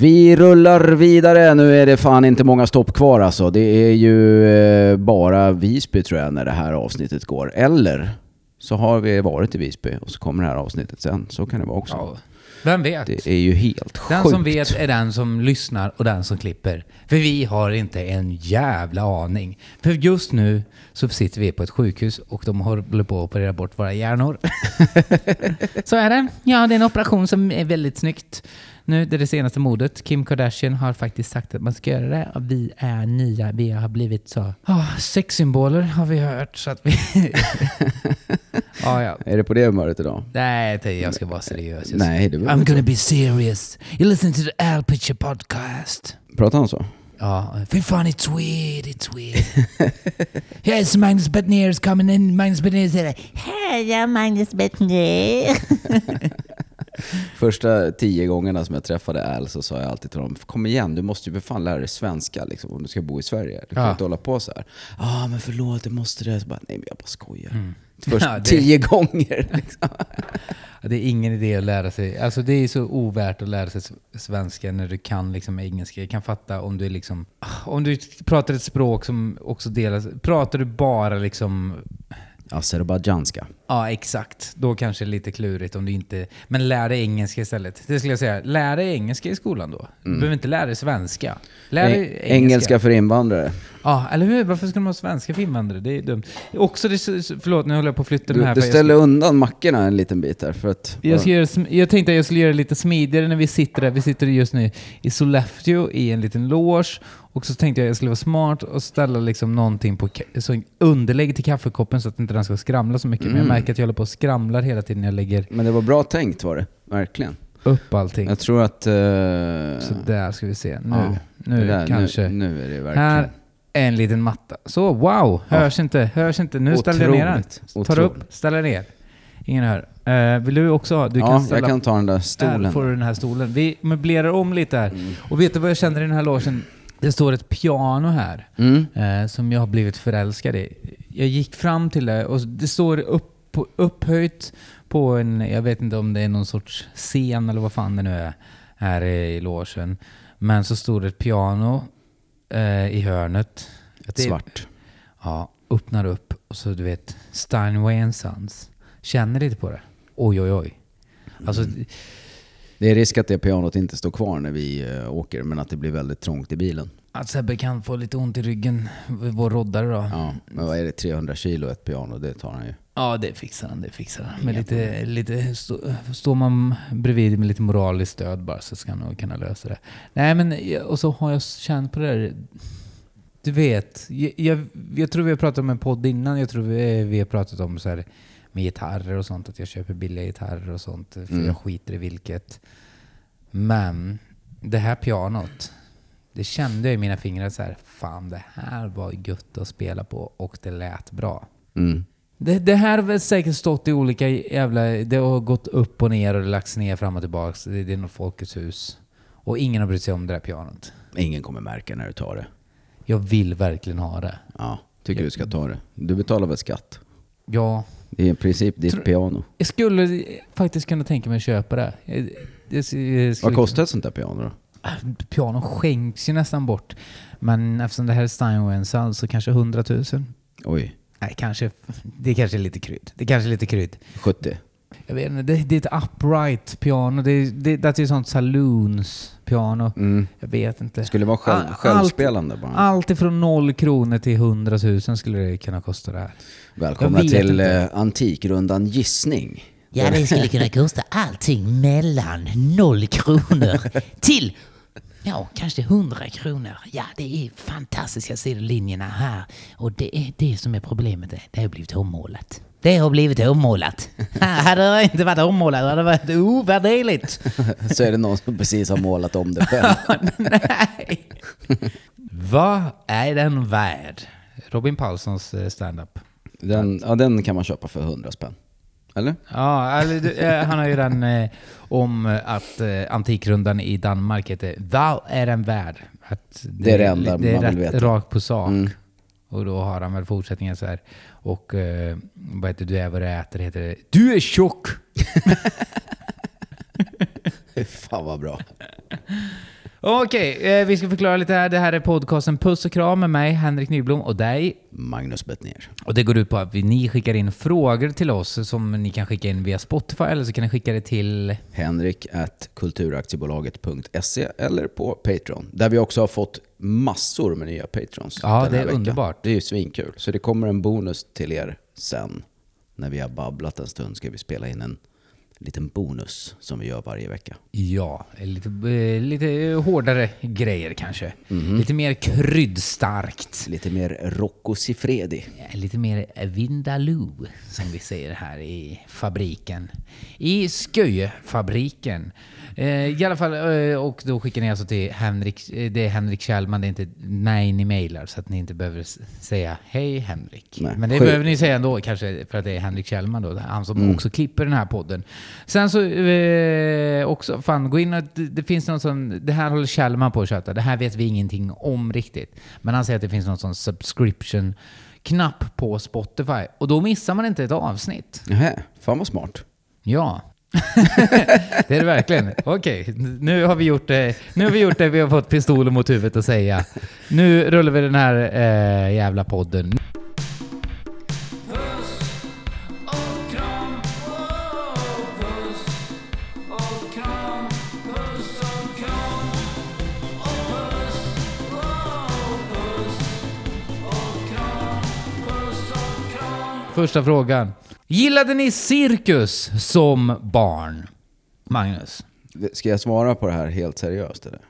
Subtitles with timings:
[0.00, 1.54] Vi rullar vidare.
[1.54, 3.50] Nu är det fan inte många stopp kvar alltså.
[3.50, 7.52] Det är ju eh, bara Visby tror jag när det här avsnittet går.
[7.54, 8.10] Eller
[8.58, 11.26] så har vi varit i Visby och så kommer det här avsnittet sen.
[11.30, 11.96] Så kan det vara också.
[11.96, 12.16] Ja.
[12.64, 13.06] Vem vet?
[13.06, 14.34] Det är ju helt Den sjukt.
[14.34, 16.84] som vet är den som lyssnar och den som klipper.
[17.08, 19.58] För vi har inte en jävla aning.
[19.82, 20.62] För just nu
[20.92, 24.38] så sitter vi på ett sjukhus och de håller på att operera bort våra hjärnor.
[25.84, 26.26] så är det.
[26.44, 28.42] Ja, det är en operation som är väldigt snyggt.
[28.84, 30.04] Nu, det är det senaste modet.
[30.04, 32.30] Kim Kardashian har faktiskt sagt att man ska göra det.
[32.34, 33.52] Och vi är nya.
[33.52, 34.40] Vi har blivit så...
[34.66, 36.56] Oh, sexsymboler har vi hört.
[36.56, 36.90] Så att vi...
[38.82, 39.18] ja, ja.
[39.26, 40.24] Är det på det humöret idag?
[40.32, 41.92] Nej, jag ska vara seriös.
[41.94, 42.72] Nej, det I'm inte.
[42.72, 43.78] gonna be serious.
[43.98, 46.16] You listen to the Al Pitcher podcast.
[46.36, 46.84] Pratar han så?
[47.18, 49.44] Ja, fy fan it's weird, it's weird.
[50.62, 52.36] Here's Magnus Bettner coming in.
[52.36, 55.56] Magnus Bettner säger Hej, Magnus Bettner.
[57.36, 60.94] Första tio gångerna som jag träffade Al så sa jag alltid till honom, kom igen,
[60.94, 63.64] du måste ju för fan lära dig svenska liksom, om du ska bo i Sverige.
[63.68, 63.90] Du kan Ja.
[63.90, 64.64] inte hålla på så här.
[64.98, 66.40] Ja, ah, men förlåt, jag måste det.
[66.40, 67.52] Så bara, Nej, men jag bara skojar.
[68.06, 69.48] Först Ja, det- tio gånger.
[69.52, 69.88] Liksom.
[70.82, 72.18] Det är ingen idé att lära sig.
[72.18, 73.82] Alltså det är så ovärt att lära sig
[74.14, 76.00] svenska när du kan liksom engelska.
[76.00, 77.26] Jag kan fatta om du liksom...
[77.64, 80.06] Om du pratar ett språk som också delas...
[80.22, 81.74] Pratar du bara liksom...
[82.50, 83.46] Azerbajdzjanska.
[83.68, 84.52] Ja, exakt.
[84.56, 86.26] Då kanske det är lite klurigt om du inte...
[86.48, 87.82] Men lär dig engelska istället.
[87.86, 88.40] Det skulle jag säga.
[88.44, 89.88] Lär dig engelska i skolan då.
[90.04, 91.38] Du behöver inte lära dig svenska.
[91.70, 93.52] Lär dig Eng- engelska för invandrare.
[93.82, 94.44] Ja, eller hur?
[94.44, 95.80] Varför ska de ha svenska för invandrare?
[95.80, 96.22] Det är dumt.
[96.54, 96.98] Också, det,
[97.42, 98.54] förlåt nu håller jag på att flytta den Du, här.
[98.54, 100.52] du för jag ställer undan mackorna en liten bit där.
[100.52, 103.28] För att, Jag, ska göra, sm- jag tänkte att jag skulle göra det lite smidigare
[103.28, 103.90] när vi sitter där.
[103.90, 104.70] Vi sitter just nu
[105.02, 107.00] i Sollefteå i en liten loge.
[107.32, 110.62] Och så tänkte jag att jag skulle vara smart och ställa liksom någonting på så
[110.78, 113.26] underlägg till kaffekoppen så att inte den ska skramla så mycket.
[113.26, 113.54] Men jag Mm.
[113.54, 115.82] märker att jag håller på och skramlar hela tiden när jag lägger Men det var
[115.82, 117.36] bra tänkt var det, verkligen.
[117.62, 118.28] upp allting.
[118.28, 118.86] Jag tror att...
[118.86, 120.78] eh, Så där ska vi se.
[120.84, 122.22] Nu, ja, nu där, kanske.
[122.22, 123.08] Nu, nu är det verkligen...
[123.10, 123.30] Här
[123.72, 124.56] är en liten matta.
[124.66, 126.58] Så wow, hörs inte, hörs inte.
[126.58, 127.38] Nu ställer jag ner den.
[127.74, 128.32] Otroligt, Tar upp, otroligt.
[128.32, 128.84] ställer ner.
[129.44, 129.86] Ingen hör.
[130.04, 131.08] Eh, vill du också ha?
[131.08, 132.72] Du ja, kan ställa jag kan ta den där Där stolen.
[132.72, 133.52] får du den här stolen.
[133.52, 134.88] Vi möblerar om lite här.
[134.90, 135.12] Mm.
[135.30, 136.62] Och vet du vad jag känner i den här logen?
[137.00, 138.86] Det står ett piano här Mm.
[138.94, 140.68] eh, som jag har blivit förälskad i.
[141.08, 144.52] Jag gick fram till det och det står upp, upphöjt
[144.88, 148.02] på en, jag vet inte om det är någon sorts scen eller vad fan det
[148.02, 148.32] nu är,
[148.76, 149.96] här i logen.
[150.38, 151.84] Men så stod det ett piano
[152.48, 153.68] eh, i hörnet.
[154.08, 154.66] Ett Det- svart.
[155.22, 158.70] Ja, öppnar upp och så du vet, Steinway Sons.
[159.02, 159.80] Känner lite på det.
[160.16, 160.78] Oj, oj, oj.
[161.46, 161.64] Alltså,
[162.80, 165.68] Det är risk att det pianot inte står kvar när vi eh, åker, men att
[165.68, 166.90] det blir väldigt trångt i bilen.
[167.12, 169.92] Att Sebbe kan få lite ont i ryggen, vår roddare då.
[169.92, 170.92] Ja, Ja, men vad är det?
[170.92, 172.74] 300 kilo ett piano, det tar han ju.
[173.20, 174.44] det fixar han, det fixar han.
[174.44, 175.78] Men lite, lite stå,
[176.14, 179.78] står man bredvid med lite moraliskt stöd bara så ska han nog kunna lösa det.
[180.12, 182.34] Nej men, och så har jag känt på det där.
[183.42, 186.62] Du vet, jag, jag, jag tror vi har pratat om en podd innan, jag tror
[186.62, 188.04] vi, vi har pratat om så här
[188.52, 191.46] med gitarrer och sånt, att jag köper billiga gitarrer och sånt, för Mm.
[191.46, 192.60] jag skiter i vilket.
[193.50, 194.18] Men
[194.60, 195.72] det här pianot,
[196.32, 200.04] det kände jag i mina fingrar så här, fan det här var gött att spela
[200.04, 201.46] på och det lät bra.
[201.74, 202.04] Mm.
[202.38, 204.82] Det, det här har väl säkert stått i olika jävla...
[204.84, 207.70] Det har gått upp och ner och lagts ner fram och tillbaka.
[207.70, 208.98] Det, det är något Folkets hus.
[209.32, 210.92] Och ingen har brytt sig om det där pianot.
[211.16, 212.46] Ingen kommer märka när du tar det.
[213.04, 214.38] Jag vill verkligen ha det.
[214.58, 215.78] Ja, tycker du ska ta det.
[215.94, 217.00] Du betalar väl skatt?
[217.46, 219.44] Ja, Det är i princip ditt Tror- piano.
[219.58, 221.94] jag skulle faktiskt kunna tänka mig att köpa det.
[222.04, 222.28] Jag, jag,
[222.68, 224.50] jag skulle- Vad kostar ett sånt där piano då?
[225.28, 226.96] Pianon skänks ju nästan bort.
[227.38, 228.84] Men eftersom det här är Steinway
[229.14, 230.04] så kanske 100 000.
[230.64, 231.70] Oj, Nej, kanske...
[232.02, 233.10] Det kanske är lite krydd.
[233.14, 233.96] Det kanske är lite krydd.
[234.16, 234.56] 70.
[235.06, 237.22] Jag vet inte, det, det är ett upright piano.
[237.22, 239.92] Det, det, det är ett sånt saloons-piano.
[239.96, 240.26] Mm.
[240.40, 241.00] Jag vet inte.
[241.00, 242.72] Det skulle vara själv, Allt- självspelande bara.
[242.72, 246.30] Allt ifrån noll kronor till 100 000 skulle det kunna kosta det här.
[246.74, 247.66] Välkomna till inte.
[247.92, 249.64] eh, Antikrundan gissning.
[249.92, 253.80] Ja, det skulle kunna kosta allting mellan noll kronor
[254.20, 254.56] till
[255.22, 256.76] Ja, kanske 100 kronor.
[256.92, 259.44] Ja, det är fantastiska sidolinjerna här.
[259.76, 261.34] Och det är det som är problemet.
[261.50, 262.62] Det har blivit ommålat.
[262.82, 264.08] Det har blivit ommålat.
[264.40, 267.40] hade det inte varit ommålat hade det varit ovärderligt.
[267.96, 269.94] Så är det någon som precis har målat om det själv.
[270.36, 271.28] Nej!
[272.50, 274.22] Vad är den värd?
[274.70, 276.18] Robin Paulssons eh, stand-up.
[276.60, 278.54] Den, ja, den kan man köpa för 100 spänn.
[279.20, 279.34] Eller?
[279.54, 281.50] Ja, det- eh, han har ju den eh,
[281.88, 285.96] om att eh, Antikrundan i Danmark heter Vad är den värd?
[286.28, 287.98] Att Det är det enda det är man vill veta.
[287.98, 288.68] rakt på sak.
[288.68, 288.90] Mm.
[289.48, 290.98] Och då har han väl fortsättningen så här.
[291.30, 294.86] Och eh, vad heter du är vad du äter heter det Du är tjock!
[297.86, 298.60] Fan vad bra.
[300.00, 301.68] Okej, eh, vi ska förklara lite här.
[301.68, 304.76] Det här är podcasten Puss och kram med mig, Henrik Nyblom, och dig.
[305.00, 305.90] Magnus Bettner.
[306.04, 309.10] Och det går ut på att vi, ni skickar in frågor till oss som ni
[309.10, 311.56] kan skicka in via Spotify eller så kan ni skicka det till...
[311.72, 312.26] Henrik
[312.74, 315.66] kulturaktiebolaget.se eller på Patreon.
[315.72, 318.40] Där vi också har fått massor med nya Patrons.
[318.42, 318.96] Ja, det är veckan.
[318.96, 319.42] underbart.
[319.42, 320.12] Det är ju svinkul.
[320.16, 322.42] Så det kommer en bonus till er sen.
[322.96, 324.98] När vi har babblat en stund ska vi spela in en
[325.60, 327.56] liten bonus som vi gör varje vecka.
[327.70, 329.46] Ja, lite, eh, lite
[329.84, 331.32] hårdare grejer kanske.
[331.48, 333.66] Lite mer kryddstarkt.
[333.68, 335.44] Lite mer Rocco Siffredi.
[335.58, 339.88] Eh, Lite mer Vindaloo, som vi säger här i fabriken.
[340.38, 342.32] I Sköjefabriken.
[342.76, 342.86] Eh,
[343.20, 343.52] I alla fall,
[343.90, 346.88] eh, och då skickar ni alltså till Henrik, eh, det är Henrik Kjellman, det är
[346.88, 349.02] inte mig ni mailar, så att ni inte behöver
[349.40, 350.78] säga hej Henrik.
[350.80, 350.94] Nej.
[350.96, 353.58] Men det Sju- behöver ni säga ändå, kanske för att det är Henrik Kjellman då,
[353.58, 354.14] han som Mm.
[354.14, 355.22] också klipper den här podden.
[355.66, 359.70] Sen så, eh, också, fan, gå in och, det, det finns något som, det här
[359.70, 362.54] håller Kjellman på att köta, det här vet vi ingenting om riktigt.
[362.80, 364.74] Men han säger att det finns någon sån subscription
[365.22, 366.66] knapp på Spotify.
[366.78, 368.42] Och då missar man inte ett avsnitt.
[368.46, 369.64] Nähä, fan vad smart.
[370.02, 370.40] Ja.
[371.88, 372.52] det är det verkligen.
[372.64, 374.36] Okej, nu har vi gjort det.
[374.54, 375.08] Nu har vi gjort det.
[375.08, 376.84] Vi har fått pistolen mot huvudet att säga.
[377.28, 379.92] Nu rullar vi den här eh, jävla podden.
[396.94, 397.72] Första frågan.
[398.06, 401.06] Gillade ni cirkus som barn?
[401.64, 402.24] Magnus?
[402.72, 404.60] Ska jag svara på det här helt seriöst eller?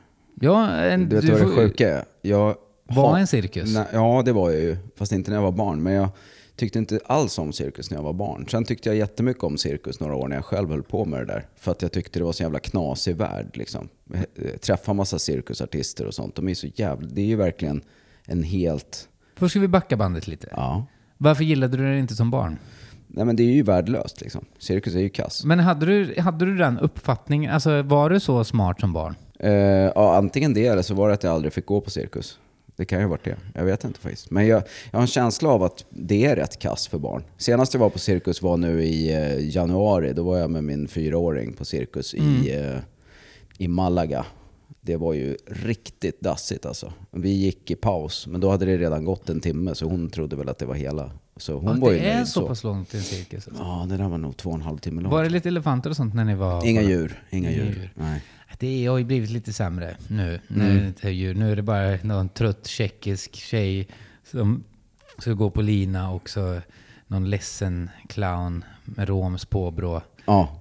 [0.41, 2.05] Ja, en, Du vet du vad det sjuka är?
[2.23, 2.55] Jag
[2.89, 3.75] Var en cirkus?
[3.75, 4.77] Nej, ja, det var jag ju.
[4.97, 5.83] Fast inte när jag var barn.
[5.83, 6.09] Men jag
[6.57, 8.47] tyckte inte alls om cirkus när jag var barn.
[8.51, 11.27] Sen tyckte jag jättemycket om cirkus några år när jag själv höll på med det
[11.27, 11.47] där.
[11.57, 13.51] För att jag tyckte det var så jävla knasig värld.
[13.55, 13.89] Liksom.
[14.35, 16.35] Jag Träffa massa cirkusartister och sånt.
[16.35, 17.09] De är så jävla...
[17.09, 17.83] Det är ju verkligen
[18.25, 19.09] en helt...
[19.37, 20.49] Först ska vi backa bandet lite.
[20.51, 20.87] Ja.
[21.23, 22.59] Varför gillade du det inte som barn?
[23.07, 24.45] Nej men det är ju värdelöst liksom.
[24.59, 25.45] Cirkus är ju kass.
[25.45, 27.53] Men hade du, hade du den uppfattningen?
[27.53, 29.15] Alltså var du så smart som barn?
[29.39, 29.53] Eh,
[29.95, 32.39] ja, antingen det eller så var det att jag aldrig fick gå på cirkus.
[32.77, 33.37] Det kan ju ha varit det.
[33.55, 34.31] Jag vet inte faktiskt.
[34.31, 37.25] Men jag, jag har en känsla av att det är rätt kass för barn.
[37.37, 40.13] Senast jag var på cirkus var nu i eh, januari.
[40.13, 42.79] Då var jag med min fyraåring på cirkus i, eh,
[43.59, 44.27] i Malaga.
[44.83, 46.93] Det var ju riktigt dassigt alltså.
[47.11, 50.37] Vi gick i paus, men då hade det redan gått en timme så hon trodde
[50.37, 51.11] väl att det var hela.
[51.37, 53.49] Så hon Ja, var ju det är nöjd så pass långt till en cirkus.
[53.49, 53.63] alltså.
[53.63, 55.13] Ja, det där var nog två och en halv timme långt.
[55.13, 56.67] Var det lite elefanter och sånt när ni var...
[56.67, 57.65] Inga djur, inga djur.
[57.65, 57.93] djur.
[57.95, 58.23] Nej.
[58.59, 60.41] Det har ju blivit lite sämre nu.
[60.51, 60.77] Mm.
[60.79, 61.35] det inte är djur.
[61.35, 63.89] Nu är det bara någon trött tjeckisk tjej
[64.31, 64.65] som
[65.19, 66.61] ska gå på lina och så
[67.07, 70.03] någon ledsen clown med roms påbrå.
[70.27, 70.60] Ja.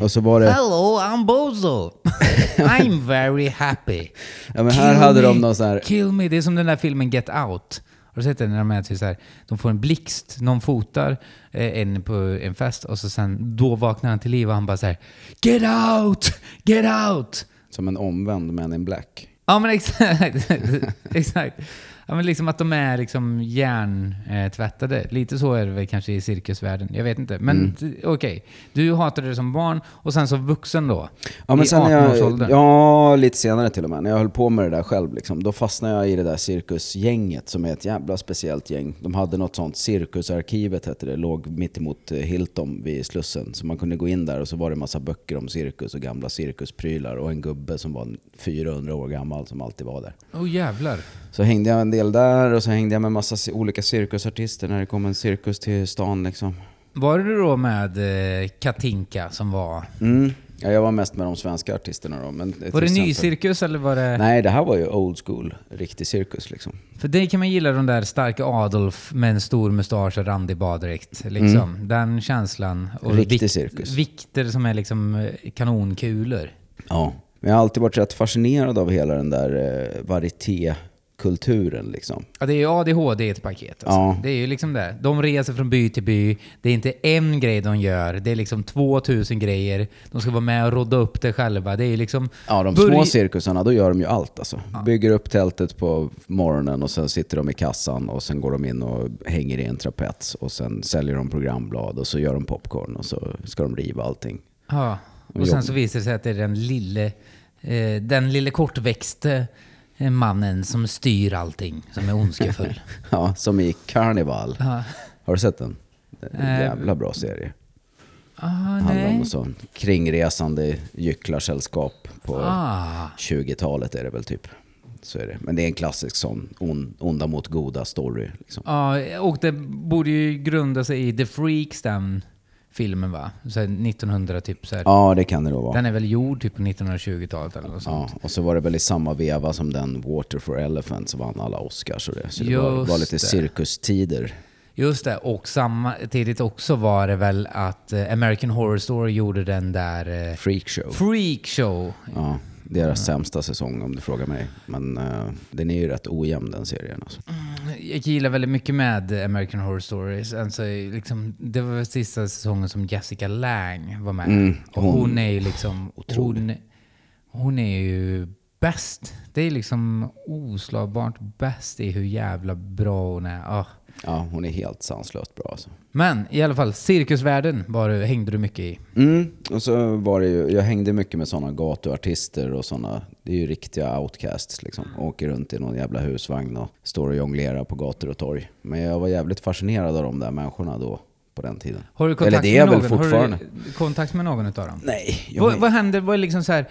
[0.00, 0.50] Och så var det...
[0.50, 1.92] Hello, I'm Bozo!
[2.56, 4.08] I'm very happy.
[4.54, 5.80] Ja, men här Kill hade me, de någon sån här...
[5.80, 6.28] Kill me.
[6.28, 7.82] Det är som den där filmen Get Out.
[8.16, 8.50] Har du sett den?
[8.50, 9.16] När de, är typ så här,
[9.48, 11.16] de får en blixt, någon fotar
[11.50, 14.66] eh, en på en fest och så sen, då vaknar han till liv och han
[14.66, 14.96] bara så här
[15.42, 16.40] Get out!
[16.64, 17.46] Get out!
[17.70, 19.28] Som en omvänd Men in Black.
[19.46, 20.50] Ja men exakt.
[21.10, 21.60] exakt.
[22.08, 25.06] Ja, men liksom att de är liksom hjärntvättade.
[25.10, 26.88] Lite så är det väl kanske i cirkusvärlden.
[26.92, 27.38] Jag vet inte.
[27.38, 27.94] Men Mm.
[28.04, 28.44] okej.
[28.72, 31.08] Du hatade det som barn och sen som vuxen då?
[31.46, 32.50] Ja, men I sen när jag, 18-årsåldern?
[32.50, 34.02] ja, lite senare till och med.
[34.02, 36.36] När jag höll på med det där själv, liksom, då fastnade jag i det där
[36.36, 38.94] cirkusgänget som är ett jävla speciellt gäng.
[39.00, 43.54] De hade något sånt, Cirkusarkivet hette det, låg mitt emot eh, Hilton vid Slussen.
[43.54, 46.00] Så man kunde gå in där och så var det massa böcker om cirkus och
[46.00, 50.12] gamla cirkusprylar och en gubbe som var 400 år gammal som alltid var där.
[50.34, 50.98] Åh oh, jävlar.
[51.32, 54.78] Så hängde jag en del där och så hängde jag med massa olika cirkusartister när
[54.80, 56.54] det kom en cirkus till stan liksom.
[56.92, 57.96] Var du då med
[58.42, 59.84] eh, Katinka som var...
[60.00, 60.32] Mm.
[60.60, 62.30] Ja, jag var mest med de svenska artisterna då.
[62.30, 64.18] Men Var det exempel- ny cirkus eller var det...
[64.18, 66.72] Nej, det här var ju old school, riktig cirkus liksom.
[66.98, 70.56] För dig kan man gilla de där starka Adolf med en stor mustasch och randig
[70.56, 71.24] baddräkt.
[71.24, 71.88] Liksom.
[71.88, 72.88] Den känslan.
[73.00, 73.16] Och Mm.
[73.24, 73.92] Riktig cirkus.
[73.92, 76.50] Vikter som är liksom eh, kanonkulor.
[76.88, 77.12] Ja.
[77.40, 79.50] Men jag har alltid varit rätt fascinerad av hela den där
[79.96, 80.02] eh,
[81.16, 82.24] varietékulturen liksom.
[82.40, 83.84] Ja, det är ju ADHD i ett paket.
[83.84, 83.98] Alltså.
[83.98, 84.16] Ja.
[84.22, 84.96] Det är ju liksom det.
[85.00, 86.36] De reser från by till by.
[86.62, 88.14] Det är inte en grej de gör.
[88.14, 89.88] Det är liksom 2000 grejer.
[90.10, 91.76] De ska vara med och rodda upp det själva.
[91.76, 92.28] Det är ju liksom...
[92.48, 94.60] Ja, de små cirkusarna, då gör de ju allt alltså.
[94.84, 98.64] Bygger upp tältet på morgonen och sen sitter de i kassan och sen går de
[98.64, 102.44] in och hänger i en trapets och sen säljer de programblad och så gör de
[102.44, 104.40] popcorn och så ska de riva allting.
[104.70, 104.98] Ja.
[105.26, 107.12] Och Och sen så visar det sig att det är den lille,
[107.60, 109.46] eh, den lille kortväxte
[109.98, 112.80] mannen som styr allting, som är ondskefull.
[113.10, 114.56] Ja, som i Carnival.
[114.58, 114.82] ja.
[115.24, 115.76] Har du sett den?
[116.20, 117.52] En Eh, jävla bra serie.
[118.36, 123.08] Ah, Handlar om så kringresande gycklarsällskap på Ah.
[123.18, 124.48] 20-talet är det väl typ.
[125.02, 125.36] Så är det.
[125.40, 128.28] Men det är en klassisk sån on, onda mot goda story.
[128.38, 128.62] Liksom.
[128.66, 132.24] Ja, och det borde ju grunda sig i The Freaks, den
[132.76, 133.30] filmen va?
[133.48, 134.82] Så här 1900 typ så här.
[134.86, 135.72] Ja, det kan det då vara.
[135.72, 138.10] Den är väl gjord typ på 1920-talet eller något sånt.
[138.12, 141.40] Ja, och så var det väl i samma veva som den Water for Elephants vann
[141.40, 142.30] alla Oscars och det.
[142.30, 144.34] Så det var, Just var lite cirkustider.
[144.74, 149.72] Just det, och samtidigt också var det väl att eh, American Horror Story gjorde den
[149.72, 150.92] där eh, Freakshow.
[150.92, 151.92] Freak Show.
[152.14, 152.38] Ja,
[152.70, 154.46] deras sämsta säsong om du frågar mig.
[154.66, 157.02] Men eh, den är ju rätt ojämn den serien.
[157.02, 157.20] Alltså.
[157.80, 160.32] Jag gillar väldigt mycket med American Horror Stories.
[160.34, 164.26] Alltså, liksom, det var sista säsongen som Jessica Lang var med.
[164.28, 165.92] Mm, och hon- hon är ju liksom...
[166.16, 166.52] Hon,
[167.30, 168.28] hon är ju
[168.60, 169.14] bäst.
[169.32, 173.40] Det är liksom oslagbart bäst i hur jävla bra hon är.
[173.58, 173.66] Ah.
[174.04, 175.70] Ja, hon är helt sanslöst bra alltså.
[175.92, 178.78] Men i alla fall, cirkusvärlden var, du- hängde du mycket i.
[178.96, 183.32] Mm, och så var det ju, jag hängde mycket med sådana gatuartister och sådana, det
[183.32, 184.84] är ju riktiga outcasts liksom.
[184.98, 188.50] Åker runt i någon jävla husvagn och står och jonglerar på gator och torg.
[188.62, 191.00] Men jag var jävligt fascinerad av de där människorna då,
[191.34, 191.82] på den tiden.
[191.94, 192.98] Har du kontakt Eller det är med väl någon?
[192.98, 193.36] fortfarande.
[193.36, 194.80] Har du kontakt med någon utav dem?
[194.84, 196.66] Nej, Vad, vad händer, vad är liksom så här,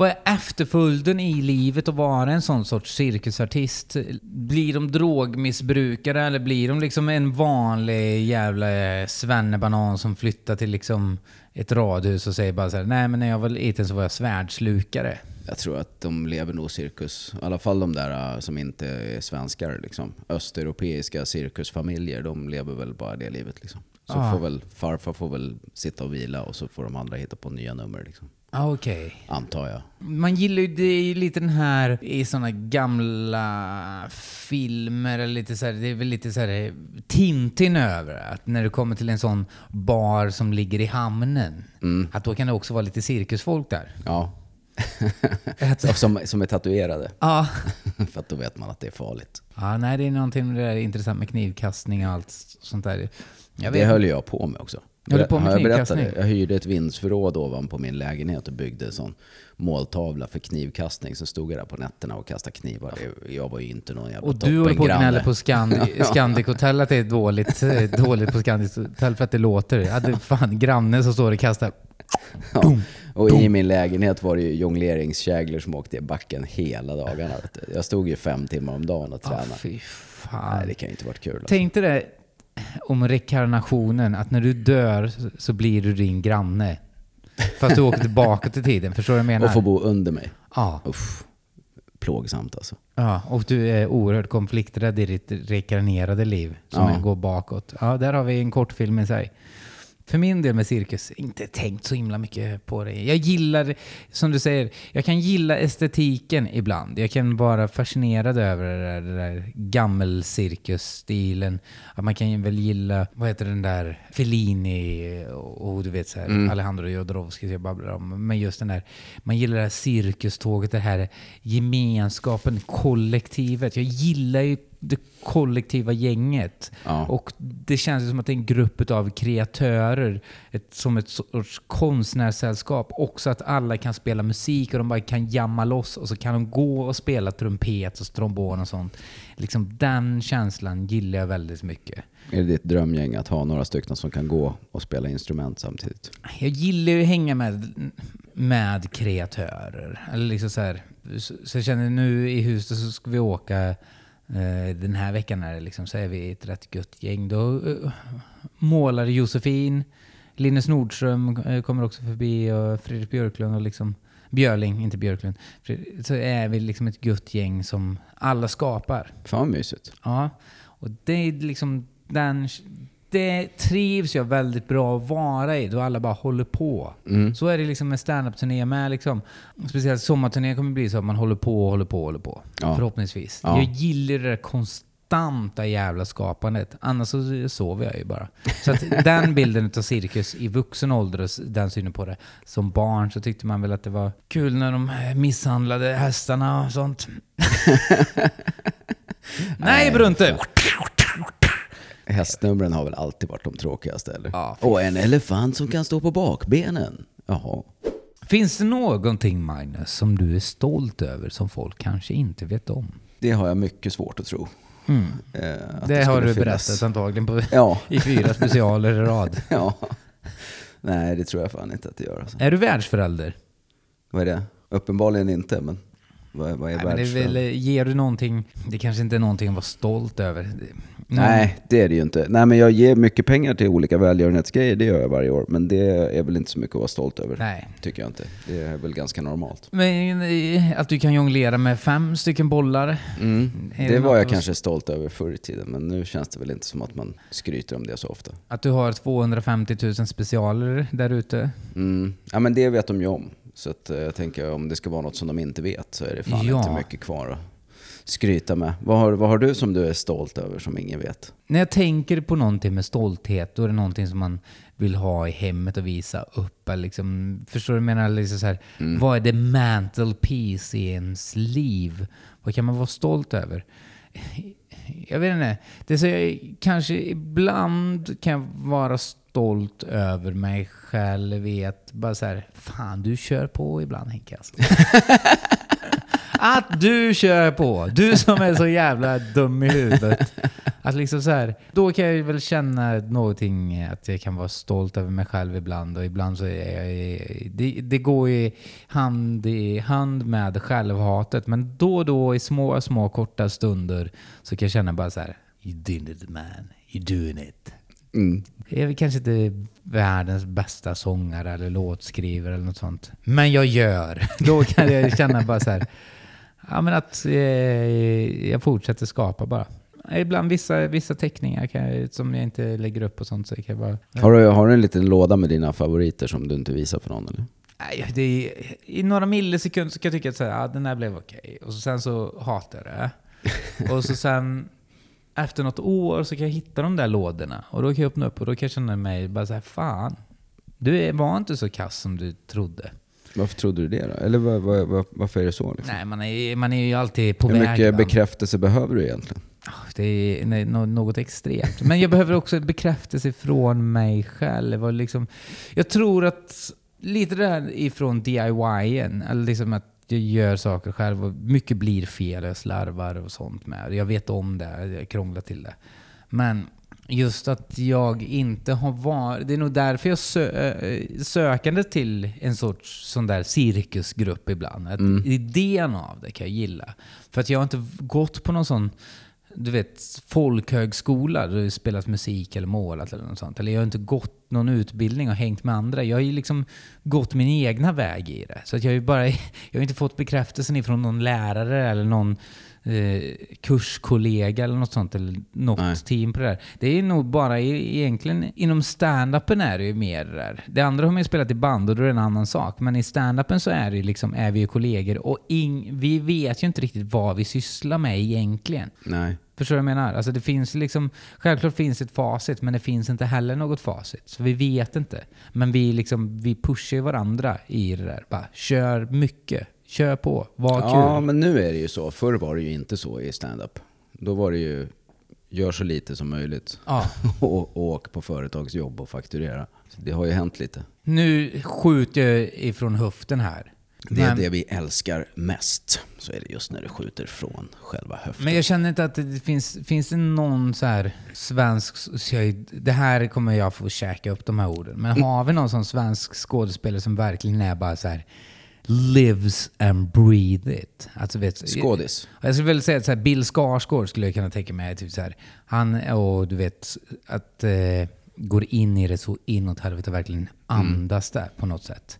[0.00, 3.96] vad är efterföljden i livet att vara en sån sorts cirkusartist?
[4.22, 8.66] Blir de drogmissbrukare eller blir de liksom en vanlig jävla
[9.06, 11.18] svennebanan som flyttar till liksom
[11.54, 14.02] ett radhus och säger bara så här, nej men när jag var liten så var
[14.02, 15.18] jag svärdslukare.
[15.46, 17.34] Jag tror att de lever nog cirkus.
[17.42, 19.80] I alla fall de där uh, som inte är svenskar.
[19.82, 20.12] Liksom.
[20.28, 23.56] Östeuropeiska cirkusfamiljer, de lever väl bara det livet.
[23.60, 23.80] Liksom.
[24.06, 24.32] Så Ah.
[24.32, 27.50] får väl, farfar får väl sitta och vila och så får de andra hitta på
[27.50, 28.04] nya nummer.
[28.06, 28.28] Liksom.
[28.52, 29.16] Okej.
[29.28, 29.82] Antar jag.
[29.98, 35.56] Man gillar ju, det är ju lite den här i såna gamla filmer, eller lite
[35.56, 36.72] så här, det är väl lite så här eh,
[37.06, 38.32] Tintin över.
[38.32, 41.64] Att när du kommer till en sån bar som ligger i hamnen,
[42.12, 43.92] att då kan det också vara lite cirkusfolk där.
[44.04, 44.32] Ja.
[45.94, 47.10] Som, som är tatuerade.
[47.18, 47.46] Ja.
[48.12, 49.42] För att då vet man att det är farligt.
[49.54, 52.30] Ja, nej det är någonting med det där intressant med knivkastning och allt
[52.60, 53.08] sånt där.
[53.56, 54.80] Det höll jag på med också.
[55.10, 56.04] Höll du på med jag knivkastning?
[56.04, 56.12] det?
[56.20, 59.14] Jag hyrde ett vindsförråd ovanpå min lägenhet och byggde en sån
[59.56, 61.16] måltavla för knivkastning.
[61.16, 62.94] Så stod jag där på nätterna och kastade knivar.
[63.26, 66.02] Det- Jag var ju inte någon jävla Och du håller på och gnäller på Scandi-
[66.10, 69.78] Scandic Hotel att det är dåligt, eh, dåligt på Scandic Hotel för att det låter.
[69.78, 71.72] Jag hade fan grannen som står och kastar.
[72.54, 72.76] Ja.
[73.14, 77.34] Och i min lägenhet var det ju jongleringskäglor som åkte i backen hela dagarna.
[77.74, 79.58] Jag stod ju fem timmar om dagen och Ah, tränade.
[79.58, 80.66] fy Nej, fan.
[80.66, 81.32] det kan ju inte varit kul.
[81.34, 81.46] Alltså.
[81.48, 82.04] Tänk dig det
[82.88, 86.78] om rekarnationen, att när du dör så- blir du din granne.
[87.60, 89.46] Fast du åker tillbaka till tiden, förstår du vad jag menar?
[89.46, 90.30] Och få bo under mig.
[90.56, 91.24] Ja, Uff,
[91.98, 92.76] plågsamt alltså.
[92.94, 96.98] ja, och du är oerhört konflikträdd i ditt rekarnerade liv som Ja.
[96.98, 97.74] går bakåt.
[97.80, 99.32] Ja, där har vi en kortfilm i sig.
[100.10, 103.02] För min del med cirkus, inte tänkt så himla mycket på det.
[103.02, 103.74] Jag gillar,
[104.12, 106.98] som du säger, jag kan gilla estetiken ibland.
[106.98, 111.58] Jag kan vara fascinerad över det där, det där gammelcirkusstilen.
[111.94, 116.20] Att man kan väl gilla, vad heter den där, Fellini och, och du vet så
[116.20, 118.26] här, Alejandro Jodorowsky jag babblar om.
[118.26, 118.82] Men just den där,
[119.18, 121.08] man gillar det här cirkuståget, det här
[121.42, 123.76] gemenskapen, kollektivet.
[123.76, 126.72] Jag gillar ju det kollektiva gänget.
[126.84, 127.06] Ja.
[127.06, 130.20] Och det känns som att det är en grupp av kreatörer,
[130.50, 132.92] ett, som ett sorts konstnärssällskap.
[132.96, 136.34] Också att alla kan spela musik och de bara kan jamma loss och så kan
[136.34, 138.96] de gå och spela trumpet och trombon och sånt.
[139.36, 142.04] Liksom den känslan gillar jag väldigt mycket.
[142.30, 146.10] Är det ditt drömgäng att ha några stycken som kan gå och spela instrument samtidigt?
[146.38, 147.74] Jag gillar ju att hänga med,
[148.32, 150.08] med kreatörer.
[150.12, 150.82] Eller liksom så, här,
[151.18, 153.74] så, så jag känner nu i huset så ska vi åka
[154.74, 157.28] den här veckan är det liksom, så är vi ett rätt gött gäng.
[157.28, 157.92] Då eh,
[158.58, 159.84] målare Josefin,
[160.36, 163.94] Linus Nordström eh, kommer också förbi och Fredrik Björklund och liksom
[164.30, 165.38] Björling, inte Björklund.
[166.04, 169.12] Så är vi liksom ett gött gäng som alla skapar.
[169.24, 169.92] Fan mysigt.
[170.04, 170.30] Ja,
[170.62, 172.48] och det är liksom den...
[173.10, 176.94] Det trivs jag väldigt bra att vara i, då alla bara håller på.
[177.06, 177.34] Mm.
[177.34, 178.90] Så är det liksom med standup-turné med.
[178.90, 179.22] Liksom.
[179.68, 182.42] Speciellt sommarturné kommer bli så att man håller på och håller på och håller på.
[182.60, 182.74] Ja.
[182.74, 183.40] Förhoppningsvis.
[183.42, 183.56] Ja.
[183.56, 186.76] Jag gillar det där konstanta jävla skapandet.
[186.80, 188.28] Annars så sover jag ju bara.
[188.64, 192.16] Så att den bilden av cirkus i vuxen ålder och den synen på det.
[192.44, 196.72] Som barn så tyckte man väl att det var kul när de misshandlade hästarna och
[196.72, 197.08] sånt.
[199.58, 200.38] Nej Brunte!
[202.10, 204.30] Hästnumren har väl alltid varit de tråkigaste eller?
[204.32, 207.04] Ja, och en elefant som kan stå på bakbenen.
[207.26, 207.62] Jaha.
[208.26, 212.92] Finns det någonting Magnus som du är stolt över som folk kanske inte vet om?
[213.18, 214.42] Det har jag mycket svårt att tro.
[214.42, 214.44] Eh,
[214.86, 215.08] att Mm.
[215.86, 216.66] Det har du finnas.
[216.68, 217.80] berättat antagligen på, Ja.
[217.88, 219.42] i fyra specialer i rad.
[219.48, 219.74] Ja.
[220.80, 222.20] Nej, det tror jag fan inte att det gör.
[222.20, 222.36] Alltså.
[222.40, 223.36] Är du världsförälder?
[224.10, 224.42] Vad är det?
[224.68, 225.78] Uppenbarligen inte, men
[226.32, 229.20] vad, vad är Nej, men det är väl, ger du någonting, det kanske inte är
[229.20, 230.42] någonting att vara stolt över.
[230.42, 232.26] Någon- Nej, det är det ju inte.
[232.28, 235.44] Nej, men jag ger mycket pengar till olika välgörenhetsgrejer, det gör jag varje år.
[235.48, 235.80] Men det
[236.18, 237.36] är väl inte så mycket att vara stolt över.
[237.38, 237.68] Nej.
[237.80, 238.24] Tycker jag inte.
[238.48, 239.68] Det är väl ganska normalt.
[239.70, 242.96] Men eh, att du kan jonglera med fem stycken bollar.
[243.20, 243.50] Mm.
[243.76, 246.40] Det det var jag att- kanske stolt över förr i tiden, men nu känns det
[246.40, 248.32] väl inte som att man skryter om det så ofta.
[248.48, 251.50] Att du har 250 000 specialer där ute.
[251.76, 252.14] Mm.
[252.32, 253.30] Ja, men det vet de ju om.
[253.54, 256.04] Så att, eh, jag tänker om det ska vara något som de inte vet så
[256.04, 256.58] är det fan Ja.
[256.58, 257.38] inte mycket kvar att
[258.04, 258.72] skryta med.
[258.84, 261.34] Vad har, vad har du som du är stolt över som ingen vet?
[261.46, 264.40] När jag tänker på någonting med stolthet, då är det någonting som man
[264.76, 266.68] vill ha i hemmet och visa upp.
[266.68, 268.08] Eller Liksom, förstår du jag menar?
[268.08, 268.58] Liksom så här,
[269.00, 272.06] Vad är det mantelpiece i ens liv?
[272.42, 273.64] Vad kan man vara stolt över?
[275.08, 275.58] Jag vet inte.
[275.86, 279.19] Det är så jag, kanske ibland kan jag vara stolt
[279.86, 284.54] över mig själv att bara så här, fan du kör på ibland Henke alltså.
[286.42, 287.88] Att du kör på!
[287.92, 290.32] Du som är så jävla dum i huvudet.
[290.82, 294.96] Att liksom så här, då kan jag väl känna någonting, att jag kan vara stolt
[294.96, 298.50] över mig själv ibland och ibland så är jag, det, det går ju
[298.86, 301.46] hand i hand med självhatet.
[301.46, 304.10] Men då och då i små, små korta stunder
[304.42, 307.72] så kan jag känna bara så här, You did it man, you doing it.
[308.14, 308.42] Mm.
[308.68, 313.12] Jag är kanske inte världens bästa sångare eller låtskrivare eller något sånt.
[313.24, 314.22] Men jag gör.
[314.38, 315.86] Då kan jag känna bara så här.
[316.70, 319.66] Ja, men att eh, jag fortsätter skapa bara.
[320.16, 323.48] Ibland vissa, vissa teckningar kan som jag inte lägger upp och sånt.
[323.48, 326.48] Så kan jag bara, Har, du, har du en liten låda med dina favoriter som
[326.48, 327.28] du inte visar för någon?
[327.28, 327.44] Eller?
[327.78, 328.52] Nej, det
[328.86, 331.58] I några millisekunder så kan jag tycka att så här, ah, den här blev okej.
[331.62, 333.94] Och så sen så hatar jag det.
[333.94, 334.68] och så sen
[335.44, 337.64] efter något år så kan jag hitta de där lådorna.
[337.70, 339.60] Och då kan jag öppna upp och då kan jag känna mig bara så här,
[339.60, 340.16] fan.
[340.78, 342.90] Du var inte så kass som du trodde.
[343.34, 344.24] Varför trodde du det då?
[344.24, 345.74] Eller vad, vad, vad, varför är det så?
[345.74, 345.94] Liksom?
[345.96, 347.70] Nej, man är, man är ju alltid på Hur väg.
[347.70, 347.96] mycket va?
[347.98, 349.42] bekräftelse behöver du egentligen?
[349.96, 350.04] Det
[350.42, 351.80] är nej, nå- något extremt.
[351.82, 354.84] Men jag behöver också bekräftelse från mig själv.
[354.84, 355.26] Och liksom,
[355.74, 361.24] jag tror att lite det där ifrån DIYen, eller liksom att jag gör saker själv
[361.24, 363.94] och mycket blir fel, jag slarvar och sånt med.
[363.94, 365.74] Jag vet om det, jag krånglar till det.
[366.28, 366.66] Men
[367.08, 369.48] just att jag inte har varit...
[369.48, 374.88] Det är nog därför jag sö, äh, sökande till en sorts sån där cirkusgrupp ibland.
[374.88, 376.94] Att Idén av det kan jag gilla.
[377.30, 378.90] För att jag har inte gått på någon sån
[379.60, 383.60] du vet, folkhögskola där det spelas musik eller målat eller något sånt.
[383.60, 386.04] Eller jag har inte gått någon utbildning och hängt med andra.
[386.04, 386.64] Jag har ju liksom
[387.02, 388.60] gått min egna väg i det.
[388.64, 389.26] Så att jag har bara,
[389.70, 392.36] jag har inte fått bekräftelsen ifrån någon lärare eller någon
[392.82, 393.22] eh,
[393.60, 395.14] kurskollega eller något sånt.
[395.14, 395.96] Eller något Nej.
[395.96, 396.58] team på det där.
[396.78, 400.64] Det är nog bara egentligen, inom stand-upen är det ju mer det där.
[400.66, 402.80] Det andra har man ju spelat i band och då är det en annan sak.
[402.80, 406.62] Men i stand-upen så är det liksom, är vi ju kollegor och ing, vi vet
[406.62, 408.90] ju inte riktigt vad vi sysslar med egentligen.
[409.04, 409.36] Nej.
[409.60, 410.14] Förstår du vad jag menar?
[410.14, 414.22] Alltså det finns liksom, självklart finns ett facit, men det finns inte heller något facit.
[414.24, 415.24] Så vi vet inte.
[415.52, 418.24] Men vi, liksom, vi pushar varandra i det där.
[418.28, 421.26] Bara, kör mycket, kör på, var Ja, kul.
[421.26, 422.10] men nu är det ju så.
[422.10, 423.78] Förr var det ju inte så i stand-up.
[424.12, 424.88] Då var det ju,
[425.48, 426.78] gör så lite som möjligt.
[426.86, 427.10] Ja.
[427.40, 429.66] och, och åk på företagsjobb och fakturera.
[429.88, 430.84] Så det har ju hänt lite.
[431.02, 433.72] Nu skjuter jag ifrån höften här.
[434.08, 436.00] Det är Men- det vi älskar mest.
[436.18, 438.44] Så är det just när du skjuter från själva höften.
[438.44, 442.64] Men jag känner inte att det finns, finns det någon så här svensk, så jag-
[442.70, 445.22] det här kommer jag få käka upp de här orden, men Mm.
[445.22, 448.26] har vi någon sån svensk skådespelare som verkligen är bara så här
[448.86, 451.08] lives and breathe it?
[451.14, 452.28] Alltså vet, Skådis.
[452.40, 454.96] Jag skulle väl säga att så här, Bill Skarsgård skulle jag kunna tänka mig.
[454.96, 455.36] Typ så här,
[455.66, 457.70] han och du vet, att eh,
[458.36, 462.18] går in i det så inåt helvete och verkligen andas där på något sätt.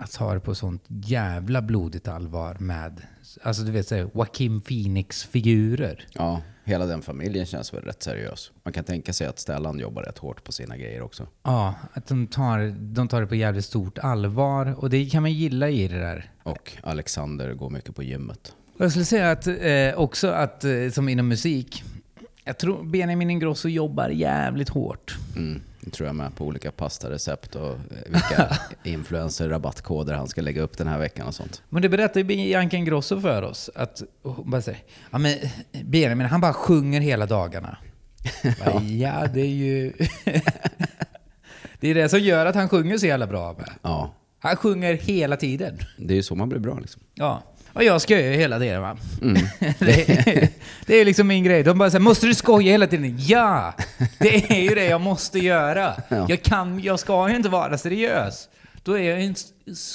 [0.00, 3.02] Att ta det på sånt jävla blodigt allvar med,
[3.42, 6.06] alltså du vet, så här, Joaquin Phoenix-figurer.
[6.12, 8.52] Ja, hela den familjen känns väl rätt seriös.
[8.62, 11.26] Man kan tänka sig att Stellan jobbar rätt hårt på sina grejer också.
[11.42, 14.74] Ja, att de tar, de tar det på jävligt stort allvar.
[14.78, 16.32] Och det kan man gilla i det där.
[16.42, 18.54] Och Alexander går mycket på gymmet.
[18.78, 21.84] Jag skulle säga att eh, också att, eh, som inom musik,
[22.44, 25.16] jag tror Benjamin Ingrosso jobbar jävligt hårt.
[25.36, 27.76] Mm, det tror jag med på olika pastarecept och eh,
[28.06, 31.62] vilka influencer-rabattkoder han ska lägga upp den här veckan och sånt.
[31.68, 33.70] Men det berättar ju Bianca Ingrosso för oss.
[33.74, 35.36] Att hon bara säger, ja men
[35.84, 37.76] Benjamin han bara sjunger hela dagarna.
[38.64, 39.92] Bara, ja, det är ju...
[41.80, 43.52] det är det som gör att han sjunger så jävla bra.
[43.52, 43.70] Med.
[43.82, 45.78] Ja, Han sjunger hela tiden.
[45.96, 47.02] Det är ju så man blir bra liksom.
[47.14, 47.42] Ja.
[47.72, 48.96] Och jag skojar ju hela tiden va.
[49.22, 49.42] Mm.
[49.78, 50.48] det, är,
[50.86, 51.62] det är liksom min grej.
[51.62, 53.16] De bara säger måste du skoja hela tiden?
[53.18, 53.74] Ja!
[54.18, 55.94] Det är ju det jag måste göra.
[56.08, 56.26] Ja.
[56.28, 58.48] Jag, kan, jag ska ju inte vara seriös.
[58.82, 59.34] Då är jag en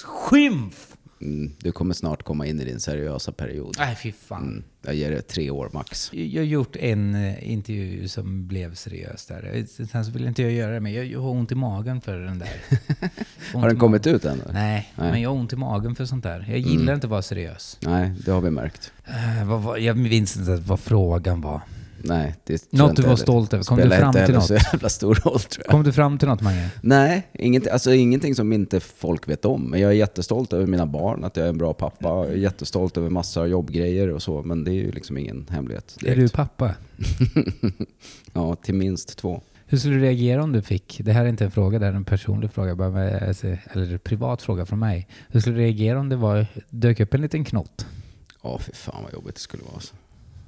[0.05, 0.94] skymf.
[1.21, 3.75] Mm, du kommer snart komma in i din seriösa period.
[3.79, 4.43] Nej, fy fan.
[4.43, 6.13] Mm, jag ger det tre år max.
[6.13, 9.65] Jag har gjort en eh, intervju som blev seriös där.
[9.85, 12.39] Sen så vill inte jag göra det, men jag har ont i magen för den
[12.39, 12.61] där.
[13.53, 14.37] Har den kommit ut än?
[14.37, 14.91] Nej, Nej.
[14.97, 15.11] Mm.
[15.11, 16.45] men jag har ont i magen för sånt där.
[16.49, 17.77] Jag gillar inte att vara seriös.
[17.81, 18.91] Nej, det har vi märkt.
[19.05, 21.61] Eh, jag minns inte vad frågan var.
[22.07, 23.63] Nej, det Något du var stolt över.
[23.63, 24.45] Kom du fram till något?
[24.45, 25.71] så jävla stor roll tror jag.
[25.71, 26.69] Kom du fram till något, Mange?
[26.81, 29.69] Nej, inget, alltså ingenting som inte folk vet om.
[29.69, 32.07] Men jag är jättestolt över mina barn, att jag är en bra pappa.
[32.07, 34.43] Jag är jättestolt över massa av jobbgrejer och så.
[34.43, 35.97] Men det är ju liksom ingen hemlighet.
[36.01, 36.19] Är direkt.
[36.19, 36.71] du pappa?
[38.33, 39.41] Ja, till minst två.
[39.67, 41.93] Hur skulle du reagera om du fick, det här är inte en fråga, det är
[41.93, 45.07] en personlig fråga, bara med, alltså, eller en privat fråga från mig.
[45.27, 47.85] Hur skulle du reagera om det var, dök upp en liten knott?
[48.43, 49.73] Ja, fy fan vad jobbigt det skulle vara.
[49.75, 49.95] Alltså.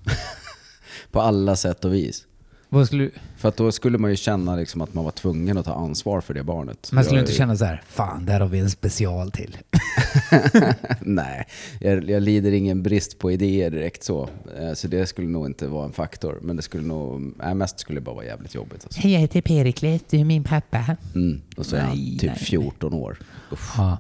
[1.12, 2.24] På alla sätt och vis.
[2.70, 5.66] Vad skulle, För att då skulle man ju känna liksom att man var tvungen att
[5.66, 6.92] ta ansvar för det barnet.
[6.92, 9.58] man skulle Jag- inte känna så här, fan där har vi en special till.
[11.02, 11.48] Nej,
[11.82, 14.30] jag, jag lider ingen brist på idéer direkt så.
[14.60, 16.40] Eh, Så det skulle nog inte vara en faktor.
[16.42, 18.84] Men det skulle nog, nej, mest skulle det bara vara jävligt jobbigt.
[18.84, 19.02] Alltså.
[19.02, 20.98] Hej, jag heter Perikles, du är min pappa.
[21.16, 21.42] Mm.
[21.58, 22.40] Och så är han Nej, typ nej.
[22.40, 23.20] 14 år.
[23.52, 23.74] Uff.
[23.78, 23.98] Ja.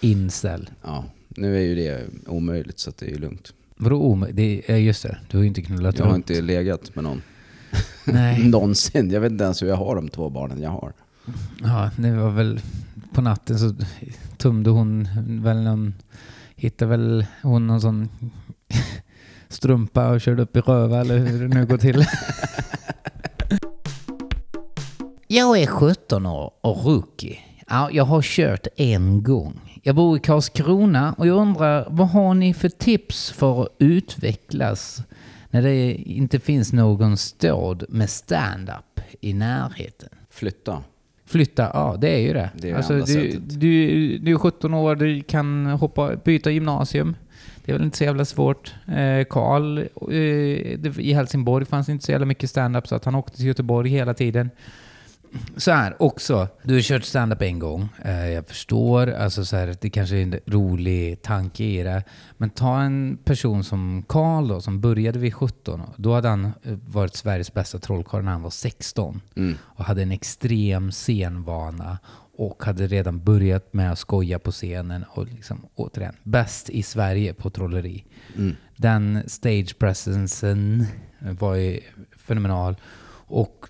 [0.00, 0.70] Incel.
[0.82, 3.52] Ja, nu är ju det omöjligt så att det är ju lugnt.
[3.80, 4.36] Vadå omöjligt?
[4.36, 6.30] Det är just det, du har ju inte knullat Jag har runt.
[6.30, 7.22] inte legat med någon
[8.04, 8.44] Nej.
[8.48, 9.10] någonsin.
[9.10, 10.92] Jag vet inte ens hur jag har de två barnen jag har.
[11.62, 12.60] Ja, det var väl
[13.14, 13.74] på natten så
[14.36, 15.08] tumde hon
[15.42, 15.94] väl någon,
[16.56, 18.08] hittade väl hon någon sån
[19.48, 22.04] strumpa och körde upp i röva eller hur det nu går till.
[25.26, 27.38] Jag är 17 år och rookie.
[27.72, 29.80] Ja, jag har kört en gång.
[29.82, 35.02] Jag bor i Karlskrona och jag undrar vad har ni för tips för att utvecklas
[35.50, 40.08] när det inte finns någon stad med stand-up i närheten?
[40.30, 40.82] Flytta.
[41.26, 42.50] Flytta, ja det är ju det.
[42.54, 43.60] Det är alltså, du, sättet.
[43.60, 47.16] du, du är 17 år, du kan hoppa, byta gymnasium.
[47.64, 48.74] Det är väl inte så jävla svårt.
[48.86, 49.84] Eh, Karl eh,
[50.78, 53.90] det, i Helsingborg fanns inte så jävla mycket stand-up så att han åkte till Göteborg
[53.90, 54.50] hela tiden.
[55.56, 57.88] Så här också, du har kört stand-up en gång.
[58.04, 62.04] Eh, jag förstår, alltså så här, det kanske är en rolig tanke i det.
[62.36, 65.82] Men ta en person som Karl då, som började vid 17.
[65.96, 66.52] Då hade han eh,
[66.86, 69.56] varit Sveriges bästa trollkarl när han var 16 Mm.
[69.62, 71.98] och hade en extrem scenvana
[72.36, 77.34] och hade redan börjat med att skoja på scenen och liksom, återigen, bäst i Sverige
[77.34, 78.04] på trolleri.
[78.36, 78.56] Mm.
[78.76, 80.86] Den stage presencen
[81.18, 81.80] var ju
[82.26, 82.76] fenomenal.
[83.30, 83.66] Och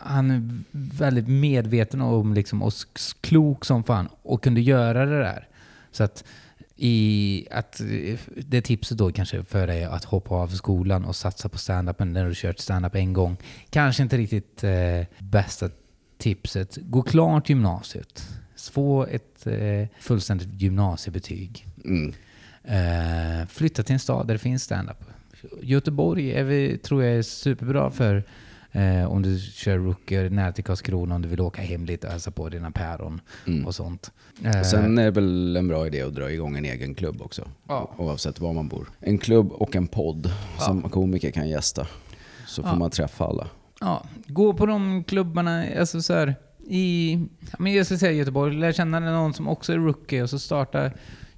[0.00, 0.42] han är
[0.72, 2.72] väldigt medveten om liksom, och
[3.20, 5.48] klok som fan och kunde göra det där.
[5.90, 6.24] Så att
[6.76, 7.80] i att
[8.36, 12.26] det tipset då kanske för dig att hoppa av skolan och satsa på stand-upen när
[12.26, 13.36] du kört stand-up en gång.
[13.70, 15.70] Kanske inte riktigt eh, bästa
[16.18, 16.78] tipset.
[16.82, 18.28] Gå klart gymnasiet.
[18.72, 21.66] Få ett eh, fullständigt gymnasiebetyg.
[21.84, 22.14] Mm.
[22.64, 25.04] Eh, flytta till en stad där det finns stand-up.
[25.62, 28.24] Göteborg är vi, tror jag är superbra för
[28.72, 32.12] eh, om du kör rookie nära till Karlskrona, om du vill åka hem lite och
[32.12, 33.66] hälsa på dina päron Mm.
[33.66, 34.10] och sånt.
[34.44, 37.22] Eh, Och Sen är det väl en bra idé att dra igång en egen klubb
[37.22, 37.48] också.
[37.68, 37.90] Ja.
[37.96, 38.88] Oavsett var man bor.
[39.00, 41.86] En klubb och en podd som komiker kan gästa.
[42.46, 42.76] Så får Ja.
[42.78, 43.46] man träffa alla.
[43.80, 46.34] ja, gå på de klubbarna, alltså så här,
[46.68, 47.12] i,
[47.50, 50.38] ja, men jag ska säga Göteborg, lär känna någon som också är rookie och så
[50.38, 50.90] starta,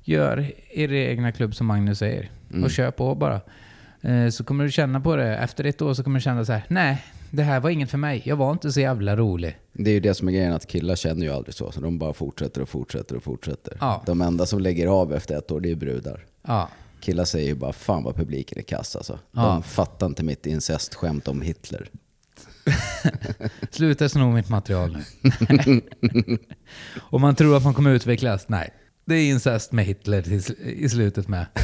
[0.04, 2.30] gör er egna klubb som Magnus säger.
[2.50, 2.64] Mm.
[2.64, 3.40] Och kör på bara.
[4.00, 6.52] Eh, så kommer du känna på det, efter ett år så kommer du känna så
[6.52, 8.22] här: nej, det här var inget för mig.
[8.24, 9.58] Jag var inte så jävla rolig.
[9.72, 11.72] Det är ju det som är grejen, att killar känner ju aldrig så.
[11.72, 13.76] Så de bara fortsätter och fortsätter och fortsätter.
[13.80, 14.02] Ja.
[14.06, 16.26] De enda som lägger av efter ett år, det är brudar.
[16.46, 16.68] Ja.
[17.00, 19.18] Killar säger ju bara fan vad publiken är kass alltså.
[19.32, 19.42] Ja.
[19.42, 21.90] De fattar inte mitt incestskämt om Hitler.
[23.70, 25.80] Sluta sno mitt material nu.
[26.96, 28.48] Och man tror att man kommer utvecklas.
[28.48, 28.70] Nej.
[29.08, 31.46] Det är incest med Hitler i slutet med.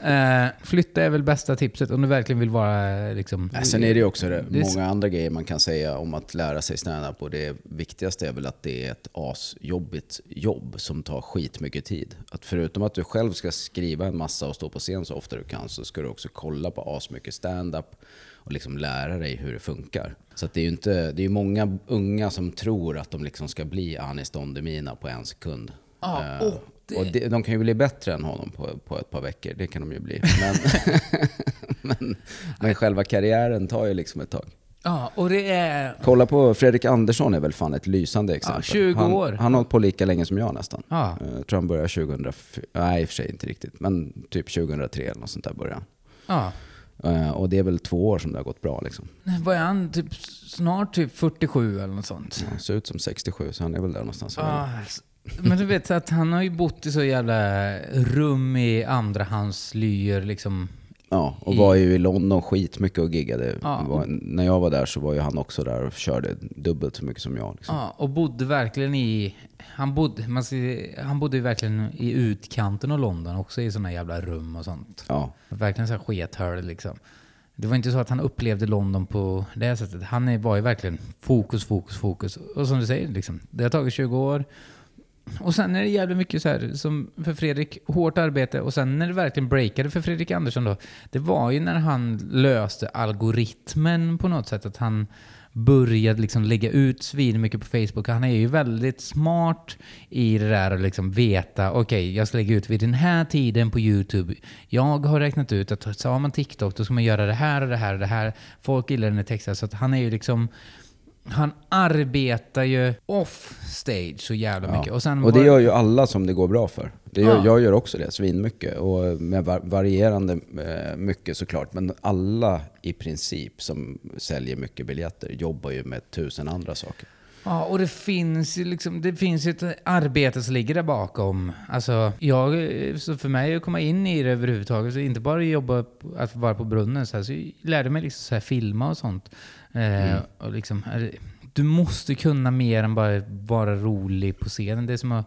[0.00, 3.50] Eh, flytta är väl bästa tipset om du verkligen vill vara liksom...
[3.54, 6.14] Ja, Sen är det ju också det, Det många andra grejer man kan säga om
[6.14, 10.74] att lära sig stand-up och det viktigaste är väl att det är ett asjobbigt jobb
[10.78, 12.16] som tar skitmycket tid.
[12.30, 15.36] Att förutom att du själv ska skriva en massa och stå på scen så ofta
[15.36, 17.96] du kan så ska du också kolla på asmycket stand-up
[18.28, 20.14] och liksom lära dig hur det funkar.
[20.34, 23.64] Så det är ju inte, det är många unga som tror att de liksom ska
[23.64, 25.72] bli Anis Don Demina på en sekund.
[26.00, 28.98] Ja, Eh, och det- och det, de kan ju bli bättre än honom på, på
[28.98, 30.22] ett par veckor, det kan de ju bli.
[30.40, 30.54] Men,
[31.80, 32.16] men,
[32.60, 34.44] men själva karriären tar ju liksom ett tag.
[34.82, 35.94] Ja, och det är...
[36.04, 38.62] Kolla på Fredrik Andersson är väl fan ett lysande exempel.
[38.62, 39.32] 20 han, år.
[39.32, 40.82] Han har hållit på lika länge som jag nästan.
[40.88, 41.16] Ja.
[41.20, 44.54] Eh, Jag tror han började 2004, nej i och för sig inte riktigt, men typ
[44.54, 45.80] 2003 eller något sånt där började
[46.26, 46.52] Ja.
[47.02, 47.14] han.
[47.16, 49.08] Eh, Och det är väl två år som det har gått bra liksom.
[49.42, 49.90] Vad är han?
[49.92, 50.14] Typ,
[50.46, 52.44] snart typ 47 eller något sånt.
[52.50, 54.38] Han ser ut som 67 så han är väl där någonstans.
[54.38, 55.02] Ah, s-
[55.38, 60.68] men du vet att han har ju bott i så jävla rum i andrahandslyor liksom.
[61.12, 63.54] Ja, och var ju i London skitmycket och giggade.
[63.62, 63.86] Ja.
[63.88, 67.04] Var, när jag var där så var ju han också där och körde dubbelt så
[67.04, 67.54] mycket som jag.
[67.54, 67.76] Liksom.
[67.76, 69.36] Ja, och bodde verkligen i...
[69.58, 70.56] Han bodde, man ska,
[71.02, 75.04] han bodde ju verkligen i utkanten av London också i såna jävla rum och sånt.
[75.08, 75.32] Ja.
[75.48, 76.98] Verkligen så här skethörd liksom.
[77.56, 80.02] Det var inte så att han upplevde London på det sättet.
[80.02, 82.36] Han var ju verkligen fokus, fokus, fokus.
[82.36, 84.44] Och som du säger, liksom, det har tagit 20 år.
[85.40, 88.60] Och sen är det jävligt mycket så här, som för Fredrik, hårt arbete.
[88.60, 90.76] Och sen när det verkligen breakade för Fredrik Andersson då,
[91.10, 94.66] det var ju när han löste algoritmen på något sätt.
[94.66, 95.06] Att han
[95.52, 98.08] började liksom lägga ut svin mycket på Facebook.
[98.08, 99.76] Han är ju väldigt smart
[100.08, 103.70] i det där att liksom veta, okej, jag ska lägga ut vid den här tiden
[103.70, 104.34] på YouTube.
[104.68, 107.62] Jag har räknat ut att så har man TikTok, då ska man göra det här
[107.62, 108.32] och det här och det här.
[108.62, 109.56] Folk gillar den här texten.
[109.56, 110.48] Så att han är ju liksom
[111.32, 114.92] han arbetar ju off stage så jävla mycket.
[114.92, 116.92] Och, sen och det gör ju alla som det går bra för.
[117.04, 117.44] Det gör, Ja.
[117.44, 118.78] Jag gör också det, svinmycket.
[118.78, 121.72] Och med va- varierande eh, mycket såklart.
[121.72, 127.08] Men alla i princip som säljer mycket biljetter jobbar ju med tusen andra saker.
[127.44, 131.52] Ja, och det finns ju liksom, det finns ett arbete som ligger där bakom.
[131.68, 132.52] Alltså, jag,
[133.00, 136.36] så för mig att komma in i det överhuvudtaget, så inte bara jobba, på- att
[136.36, 139.30] vara på brunnen, så, här, så jag lärde mig liksom så här filma och sånt.
[139.72, 140.82] Eh, och liksom,
[141.52, 144.86] du måste kunna mer än bara vara rolig på scenen.
[144.86, 145.26] Det är som att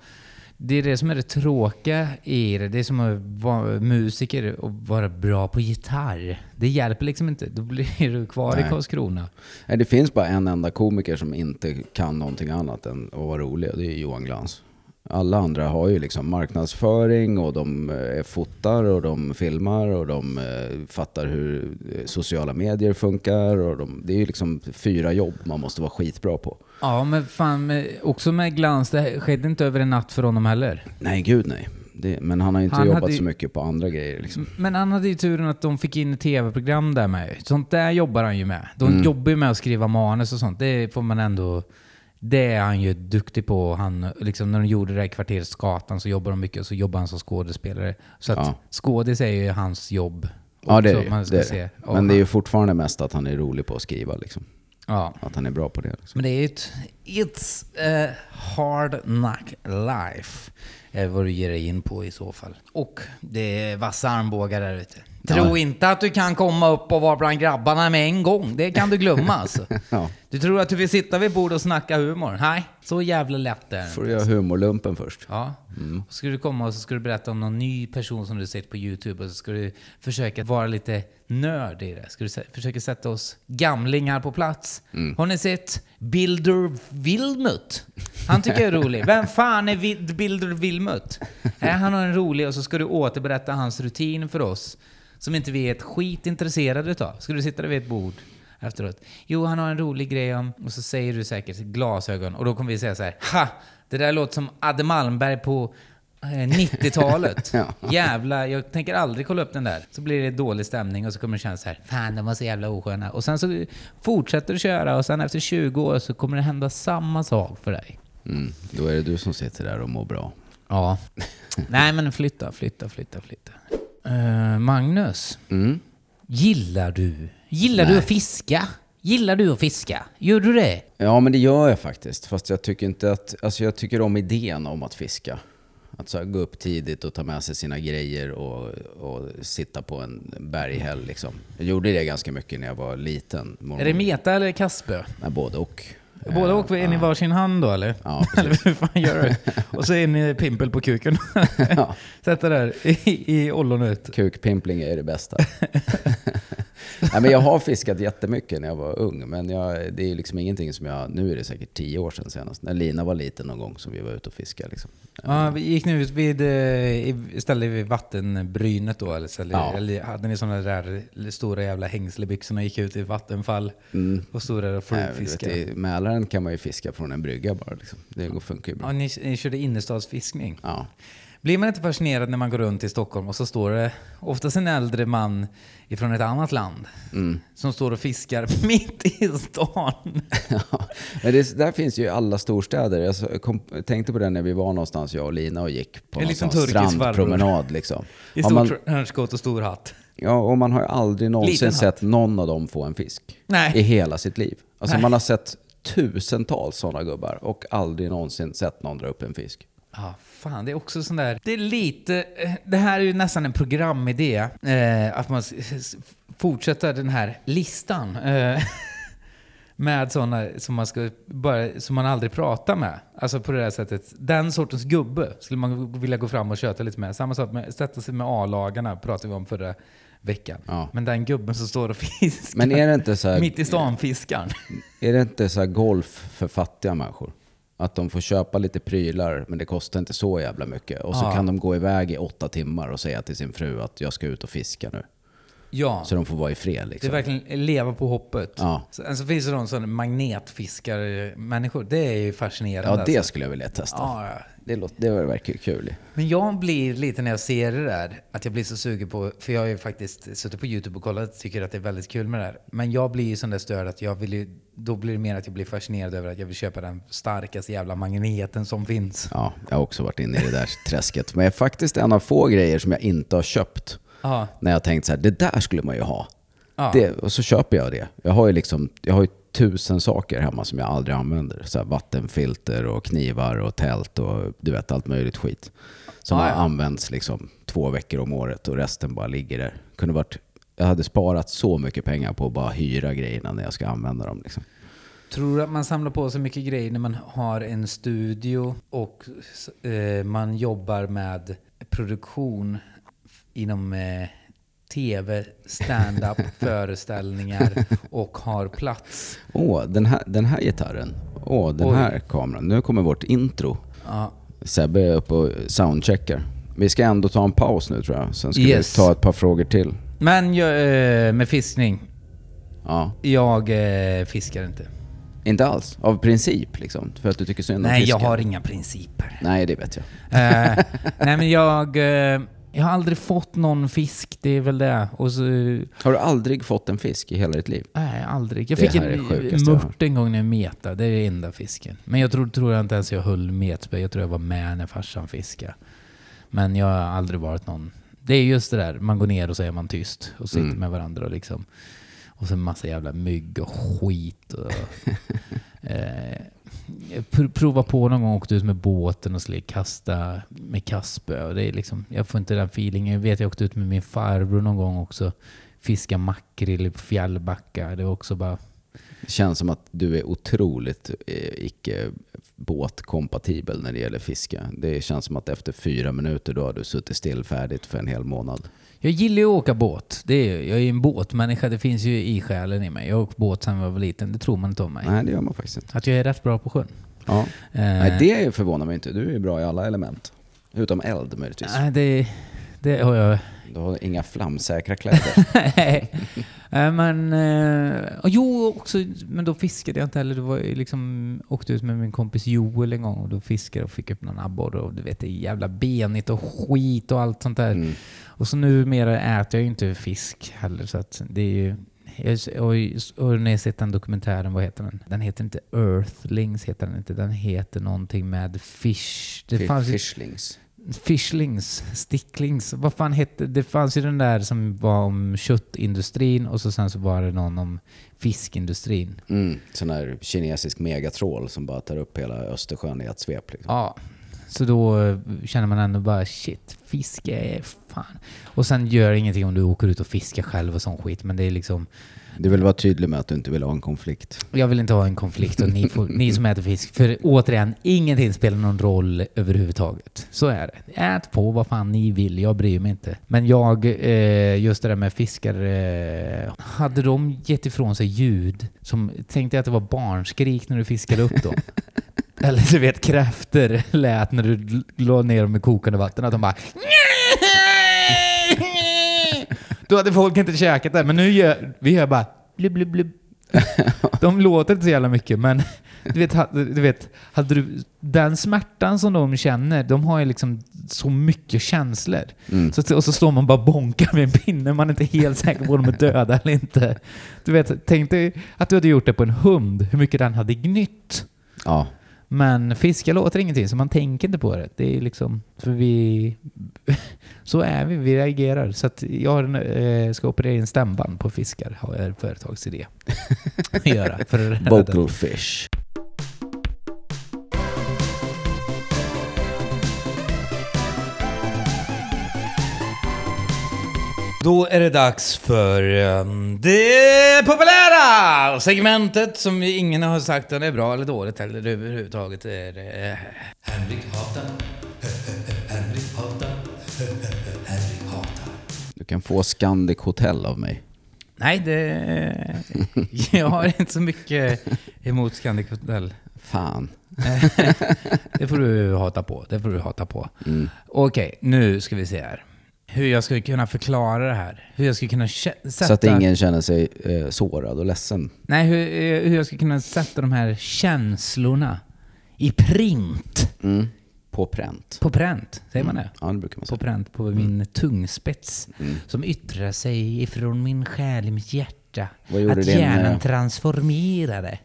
[0.58, 2.68] det är det som är det tråkiga i det.
[2.68, 6.42] Det är som att vara musiker och vara bra på gitarr.
[6.56, 7.46] Det hjälper liksom inte.
[7.50, 8.70] Då blir du kvar i Nej.
[8.70, 9.30] Karlskrona.
[9.68, 13.42] Nej, det finns bara en enda komiker som inte kan någonting annat än att vara
[13.42, 14.62] rolig och det är Johan Glans.
[15.10, 20.38] Alla andra har ju liksom marknadsföring och de eh, fotar och de filmar och de
[20.38, 23.58] eh, fattar hur eh, sociala medier funkar.
[23.58, 26.58] Och de, det är ju liksom fyra jobb man måste vara skitbra på.
[26.82, 30.86] Ja, men fan, också med glans, det skedde inte över en natt för honom heller.
[31.00, 31.70] Nej, gud nej.
[31.96, 34.22] Det, men han har inte Han jobbat ju- så mycket på andra grejer.
[34.22, 34.46] Liksom.
[34.58, 37.30] Men han hade ju turen att de fick in ett tv-program där med.
[37.44, 38.68] Sånt där jobbar han ju med.
[38.76, 40.60] De jobbar ju med att skriva manus och sånt.
[40.60, 41.64] Det får man ändå...
[42.26, 43.76] Det är han ju duktig på.
[43.76, 46.66] Han, liksom, när de gjorde det här i kvarteret Skatan så jobbar de mycket och
[46.68, 47.96] så jobbar han som skådespelare.
[48.20, 48.56] Så att Ja.
[48.72, 50.28] skådis är ju hans jobb.
[50.62, 51.70] Ja, det är också, man ska det, är se.
[51.86, 54.16] Men det är ju han- fortfarande mest att han är rolig på att skriva.
[54.16, 54.46] Liksom.
[54.88, 55.14] Ja.
[55.20, 55.90] Att han är bra på det.
[55.90, 56.12] Liksom.
[56.14, 56.72] Men det är ju ett...
[57.06, 57.66] It's
[58.10, 60.52] a hard knock life.
[60.92, 62.56] Är vad du ger dig in på i så fall.
[62.74, 64.98] Och det är vassa armbågar där ute.
[65.28, 68.56] Tro inte att du kan komma upp och vara bland grabbarna med en gång.
[68.56, 69.66] Det kan du glömma alltså.
[69.90, 70.10] Ja.
[70.30, 72.38] Du tror att du vill sitta vid bordet och snacka humor?
[72.42, 75.20] Nej, så jävla lätt är det Får du göra humorlumpen först.
[75.30, 75.54] Ja.
[76.08, 78.38] Och så ska du komma och så ska du berätta om någon ny person som
[78.38, 82.10] du sett på YouTube och så ska du försöka vara lite nörd i det.
[82.10, 84.82] Ska du försöka sätta oss gamlingar på plats.
[85.18, 87.86] Har ni sett Bilder Wilmut?
[88.28, 89.06] Han tycker jag är rolig.
[89.06, 91.20] Vem fan är Bilder Wilmut?
[91.60, 94.78] Nej, han har en rolig och så ska du återberätta hans rutin för oss
[95.24, 97.16] som inte vi är ett skit intresserade utav.
[97.20, 98.14] Ska du sitta där vid ett bord
[98.60, 98.98] efteråt?
[99.26, 100.54] Jo, han har en rolig grej om...
[100.66, 103.16] Och så säger du säkert glasögon och då kommer vi säga så här.
[103.34, 103.48] Ha!
[103.90, 105.74] Det där låter som Adde Malmberg på
[106.24, 107.54] eh, 90-talet.
[107.54, 107.90] Ja.
[107.92, 109.86] Jävla, jag tänker aldrig kolla upp den där.
[109.92, 111.80] Så blir det dålig stämning och så kommer det kännas så här.
[111.86, 113.10] Fan, de var så jävla osköna.
[113.10, 113.66] Och sen så
[114.02, 117.72] fortsätter du köra och sen efter 20 år så kommer det hända samma sak för
[117.72, 118.00] dig.
[118.26, 118.54] Mm.
[118.72, 120.32] Då är det du som sitter där och mår bra.
[120.68, 120.98] Ja.
[121.68, 123.52] Nej, men flytta, flytta, flytta, flytta.
[124.06, 125.80] Eh, Magnus, Mm.
[126.28, 128.00] gillar du, gillar du Nej.
[128.00, 128.68] att fiska?
[129.02, 130.04] Gillar du att fiska?
[130.18, 130.82] Gör du det?
[130.98, 132.26] Ja, men det gör jag faktiskt.
[132.26, 133.36] Fast jag tycker inte att...
[133.42, 135.40] Alltså jag tycker om idén om att fiska.
[135.98, 139.98] Att så gå upp tidigt och ta med sig sina grejer och, och sitta på
[140.02, 141.34] en berghäll liksom.
[141.58, 143.58] Jag gjorde det ganska mycket när jag var liten.
[143.80, 145.04] Är det meta eller kastspö?
[145.22, 145.84] Nej, både och.
[146.34, 147.96] Båda Eh, åker in i varsin hand då eller?
[148.04, 149.52] Ja, eller hur fan gör du?
[149.78, 151.18] Och så in i pimpel på kuken.
[151.78, 151.96] Ja.
[152.26, 152.98] Sätta där i,
[153.46, 154.14] i ollonet.
[154.14, 155.38] Kukpimpling är det bästa.
[157.14, 160.40] Nej, men jag har fiskat jättemycket när jag var ung, men jag, det är liksom
[160.40, 161.10] ingenting som jag...
[161.10, 162.62] Nu är det säkert tio år sedan senast.
[162.62, 164.70] När Lina var liten någon gång som vi var ute och fiskade.
[164.70, 164.92] Liksom.
[165.24, 166.48] Ja, vi gick ni ut vid, eh,
[167.10, 169.14] i- ställde vid vattenbrynet då?
[169.14, 169.74] Eller, ställde, Ja.
[169.78, 173.72] eller hade ni sådana där stora jävla hängslebyxorna och gick ut i vattenfall
[174.32, 175.68] och stod där och flugfiskade?
[176.14, 177.76] I Mälaren kan man ju fiska från en brygga bara.
[177.76, 178.00] Liksom.
[178.10, 178.88] Det går- funkar ju bra.
[178.88, 180.60] Ja, ni, ni körde innerstadsfiskning.
[180.64, 180.88] Ja.
[181.42, 184.56] Blir man inte fascinerad när man går runt i Stockholm och så står det oftast
[184.58, 185.48] en äldre man
[185.88, 187.40] ifrån ett annat land Mm.
[187.56, 189.94] som står och fiskar mitt i stan?
[190.50, 190.88] Ja,
[191.24, 193.00] men det, där finns ju alla storstäder.
[193.00, 196.20] Jag kom, tänkte på det när vi var någonstans, jag och Lina, och gick på
[196.20, 197.72] En turkisk strandpromenad.
[197.72, 198.06] Liksom.
[198.34, 199.94] I Har stor man, trenchcoat och stor hatt.
[200.16, 203.24] ja, och man har ju aldrig någonsin sett någon av dem få en fisk.
[203.48, 203.72] Nej.
[203.76, 204.58] I hela sitt liv.
[204.80, 205.02] Alltså Nej.
[205.02, 209.68] man har sett tusentals sådana gubbar och aldrig någonsin sett någon dra upp en fisk.
[209.96, 211.40] Ja, fan, det är också sån där...
[211.44, 212.26] Det är lite...
[212.36, 214.36] Eh, det här är ju nästan en programidé.
[214.62, 215.44] Eh, att man
[216.38, 218.16] fortsätter den här listan.
[218.16, 218.60] Eh,
[219.76, 223.00] med sådana som man, ska bara, som man aldrig pratar med.
[223.18, 224.14] Alltså på det där sättet.
[224.18, 227.16] Den sortens gubbe skulle man vilja gå fram och köta lite med.
[227.16, 229.76] Samma sak med sätta sig med A-lagarna pratade vi om förra
[230.26, 230.62] veckan.
[230.68, 230.90] Ja.
[230.94, 232.58] Men den gubben som står och fiskar.
[232.58, 234.50] Men är det inte så här, Mitt i stan fiskaren.
[235.02, 237.32] är det inte så golf för fattiga människor?
[237.78, 241.02] Att de får köpa lite prylar, men det kostar inte så jävla mycket.
[241.02, 241.32] Och så Ja.
[241.36, 244.28] kan de gå iväg i åtta timmar och säga till sin fru att jag ska
[244.28, 245.04] ut och fiska nu.
[245.76, 246.04] Ja.
[246.06, 247.12] Så de får vara i fred Det är liksom.
[247.12, 248.54] verkligen leva på hoppet.
[248.58, 248.88] Ja.
[248.92, 251.88] Sen så finns det de som magnetfiskar-människor.
[251.90, 252.90] Det är ju fascinerande.
[252.90, 253.28] Ja, det alltså.
[253.30, 253.98] skulle jag vilja testa.
[254.00, 254.46] Ja, ja.
[254.66, 255.96] Det, låter, det verkar ju kul.
[256.14, 259.32] Men jag blir lite när jag ser det där, att jag blir så sugen på,
[259.40, 261.82] för jag har ju faktiskt suttit på YouTube och kollat och tycker att det är
[261.82, 262.58] väldigt kul med det här.
[262.72, 265.36] Men jag blir ju sån där störd att jag vill ju, då blir det mer
[265.36, 269.30] att jag blir fascinerad över att jag vill köpa den starkaste jävla magneten som finns.
[269.32, 271.36] Ja, jag har också varit inne i det där träsket.
[271.36, 274.00] Men det är faktiskt en av få grejer som jag inte har köpt.
[274.24, 274.48] Ja.
[274.60, 276.28] När jag tänkt så här, det där skulle man ju ha.
[276.76, 276.90] Ja.
[276.94, 278.08] Det, och så köper jag det.
[278.24, 281.62] Jag har ju liksom, jag har ju tusen saker hemma som jag aldrig använder.
[281.66, 285.72] Så här vattenfilter och knivar och tält och du vet allt möjligt skit.
[286.24, 286.54] Som har ja.
[286.54, 289.74] använts liksom två veckor om året och resten bara ligger där.
[289.96, 290.38] Kunde varit,
[290.76, 294.26] jag hade sparat så mycket pengar på att bara hyra grejerna när jag ska använda
[294.26, 294.42] dem.
[294.44, 294.64] Liksom.
[295.34, 299.24] Tror du att man samlar på sig mycket grejer när man har en studio och
[299.82, 301.56] eh, man jobbar med
[301.90, 302.78] produktion
[303.54, 304.28] inom eh,
[304.94, 307.74] tv, stand-up, föreställningar
[308.10, 309.38] och har plats?
[309.54, 311.14] Åh, den här, den här gitarren.
[311.46, 311.96] Åh, den Oj.
[311.96, 312.68] här kameran.
[312.68, 313.78] Nu kommer vårt intro.
[314.08, 314.32] Ja.
[314.62, 316.42] Sebbe är uppe och soundcheckar.
[316.78, 318.36] Vi ska ändå ta en paus nu tror jag.
[318.36, 318.94] Sen ska Yes.
[318.94, 319.94] vi ta ett par frågor till.
[320.20, 320.70] Men jag,
[321.28, 322.02] eh, med fiskning,
[322.86, 323.12] Ja.
[323.22, 323.70] jag
[324.20, 324.88] eh, fiskar inte.
[325.46, 325.98] Inte alls.
[326.02, 327.12] Av princip liksom.
[327.22, 328.20] För att du tycker synd om Nej, fisken.
[328.22, 329.40] jag har inga principer.
[329.42, 330.06] Nej, det vet jag.
[330.32, 330.78] Eh,
[331.20, 331.98] nej men jag,
[332.34, 332.42] eh,
[332.76, 335.08] jag har aldrig fått någon fisk, det är väl det.
[335.12, 335.42] Och så,
[336.04, 337.86] Har du aldrig fått en fisk i hela ditt liv?
[337.94, 338.72] nej, aldrig.
[338.72, 340.46] Jag Det fick här är det en sjukaste jag har mört en gång när jag
[340.46, 341.98] metade, det är den enda fisken.
[342.04, 344.78] Men jag tror, tror jag inte ens jag höll metspö, jag tror jag var med
[344.78, 345.76] när farsan fiskade.
[346.50, 347.92] Men jag har aldrig varit någon...
[348.22, 350.66] Det är just det där, man går ner och så är man tyst och sitter
[350.66, 350.80] Mm.
[350.80, 351.66] med varandra och liksom...
[352.28, 354.72] Och så en massa jävla mygg och skit och...
[355.82, 356.38] eh,
[357.54, 361.48] prova på någon gång, åkte ut med båten och skulle kasta med kastspö.
[361.48, 363.14] Och det är liksom, jag får inte den feelingen.
[363.14, 365.32] Jag vet jag åkte ut med min farbror någon gång också.
[365.80, 367.96] Fiska makrill på fjällbacka.
[367.96, 368.58] Det var också bara...
[369.26, 372.06] Det känns som att du är otroligt eh, icke
[372.56, 374.62] båtkompatibel när det gäller fiske.
[374.78, 378.08] Det känns som att efter fyra minuter då har du suttit still färdigt för en
[378.08, 378.68] hel månad.
[379.00, 380.22] Jag gillar ju att åka båt.
[380.26, 381.70] Det är, jag är ju en båtmänniska.
[381.70, 383.08] Det finns ju i själen i mig.
[383.08, 384.32] Jag har åkt båt sedan jag var liten.
[384.32, 385.06] Det tror man inte om mig.
[385.08, 385.98] Nej, det gör man faktiskt inte.
[385.98, 386.88] Att jag är rätt bra på sjön.
[387.26, 387.40] Ja.
[387.40, 389.12] Eh, Nej, det förvånar mig inte.
[389.12, 390.32] Du är ju bra i alla element.
[390.74, 391.72] Utom eld möjligtvis.
[391.80, 392.28] nej, det,
[392.80, 393.38] det har jag...
[393.74, 395.36] Du har inga flamsäkra kläder.
[396.74, 397.34] Eh, men...
[397.34, 398.98] Eh, och jo, också,
[399.30, 400.36] men då fiskade jag inte heller.
[400.36, 403.80] Det var ju liksom, åkte ut med min kompis Joel en gång och då fiskade
[403.82, 407.12] jag och fick upp någon abborre och du vet, det är jävla benigt och skit
[407.12, 407.72] och allt sånt där.
[407.72, 407.92] Mm.
[408.26, 411.76] Och så numera äter jag ju inte fisk heller så att det är ju...
[412.18, 415.04] jag- Och, och när jag sett den dokumentären, vad heter den?
[415.08, 417.14] Den heter inte Earthlings, heter den inte.
[417.14, 419.44] Den heter någonting med fish.
[419.48, 420.60] Det fanns Fishlings.
[420.92, 423.64] Fishlings, sticklings, vad fan hette det?
[423.64, 427.58] fanns ju den där som var om köttindustrin och så sen så var det någon
[427.58, 427.80] om
[428.20, 429.22] fiskindustrin.
[429.30, 429.60] Mm.
[429.74, 433.52] Sån här kinesisk megatrål som bara tar upp hela Östersjön i ett svep.
[433.52, 433.76] Liksom.
[433.76, 433.96] Ja,
[434.48, 438.18] så då eh, känner man ändå bara shit, fiske är fan.
[438.44, 441.24] Och sen gör det ingenting om du åker ut och fiskar själv och sån skit,
[441.24, 441.88] men det är liksom,
[442.38, 444.46] Du vill vara tydlig med att du inte vill ha en konflikt.
[444.52, 447.76] jag vill inte ha en konflikt och ni, får, ni som äter fisk, för återigen,
[447.84, 450.28] ingenting spelar någon roll överhuvudtaget.
[450.32, 451.02] Så är det.
[451.02, 453.18] Ät på vad fan ni vill, jag bryr mig inte.
[453.28, 458.68] Men jag, eh, just det där med fiskar, eh, hade de gett ifrån sig ljud
[458.82, 461.56] som, tänkte jag att det var barnskrik när du fiskade upp dem?
[462.42, 466.42] Eller du vet kräfter lät när du la ner dem i kokande vatten, att de
[466.42, 466.56] bara
[469.94, 472.26] Då hade folk inte käkat det, men nu gör vi gör bara
[472.58, 473.12] blub, blub, blub.
[474.22, 475.62] De låter inte så jävla mycket, men
[476.04, 480.62] du vet, du vet, hade du, den smärtan som de känner, de har ju liksom
[480.88, 482.24] så mycket känslor.
[482.52, 482.72] Mm.
[482.72, 485.38] Så, och så står man bara och bonkar med en pinne, man är inte helt
[485.38, 487.00] säker på om de är döda eller inte.
[487.46, 490.34] Du vet, tänk dig att du hade gjort det på en hund, hur mycket den
[490.34, 491.26] hade gnytt.
[491.66, 491.88] Ja.
[492.34, 494.70] Men fiska låter ingenting, så man tänker inte på det.
[494.76, 496.38] Det är liksom, för vi...
[497.44, 498.72] Så är vi, vi reagerar.
[498.72, 502.86] Så att jag eh, ska operera in stämband på fiskar, har jag en företagsidé
[503.72, 504.20] att göra.
[504.28, 504.72] För att.
[504.72, 505.70] Vocal fish.
[514.44, 520.68] Då är det dags för um, det populära segmentet som ingen har sagt om det
[520.68, 522.46] är bra eller dåligt eller överhuvudtaget.
[522.46, 523.20] Är det,
[523.62, 524.44] Henrik hatar,
[525.68, 526.56] Henrik hatar,
[527.66, 528.54] Henrik hatar.
[528.96, 530.84] Du kan få Scandic Hotel av mig.
[531.36, 532.56] Nej, det...
[533.32, 534.66] Jag har inte så mycket
[535.04, 536.14] emot Scandic Hotel.
[536.42, 536.90] Fan.
[538.40, 539.46] Det får du hata på.
[539.50, 540.30] Det får du hata på.
[540.46, 540.70] Mm.
[540.88, 542.44] Okej, nu ska vi se här.
[542.94, 544.72] Hur jag ska kunna förklara det här.
[544.76, 545.70] Hur jag ska kunna sätta...
[545.70, 548.30] Så att ingen känner sig eh, sårad och ledsen.
[548.42, 551.80] Nej, hur, eh, hur jag ska kunna sätta de här känslorna
[552.38, 553.56] i print.
[553.64, 553.88] Mm.
[554.32, 554.98] På pränt.
[555.02, 556.10] På pränt, säger man det?
[556.22, 556.78] Ja, det brukar man På säga.
[556.78, 558.68] pränt på min tungspets.
[558.80, 558.96] Mm.
[559.08, 562.08] Som yttrar sig ifrån min själ i mitt hjärta.
[562.28, 564.60] Vad gjorde att din, hjärnan eh, transformerade.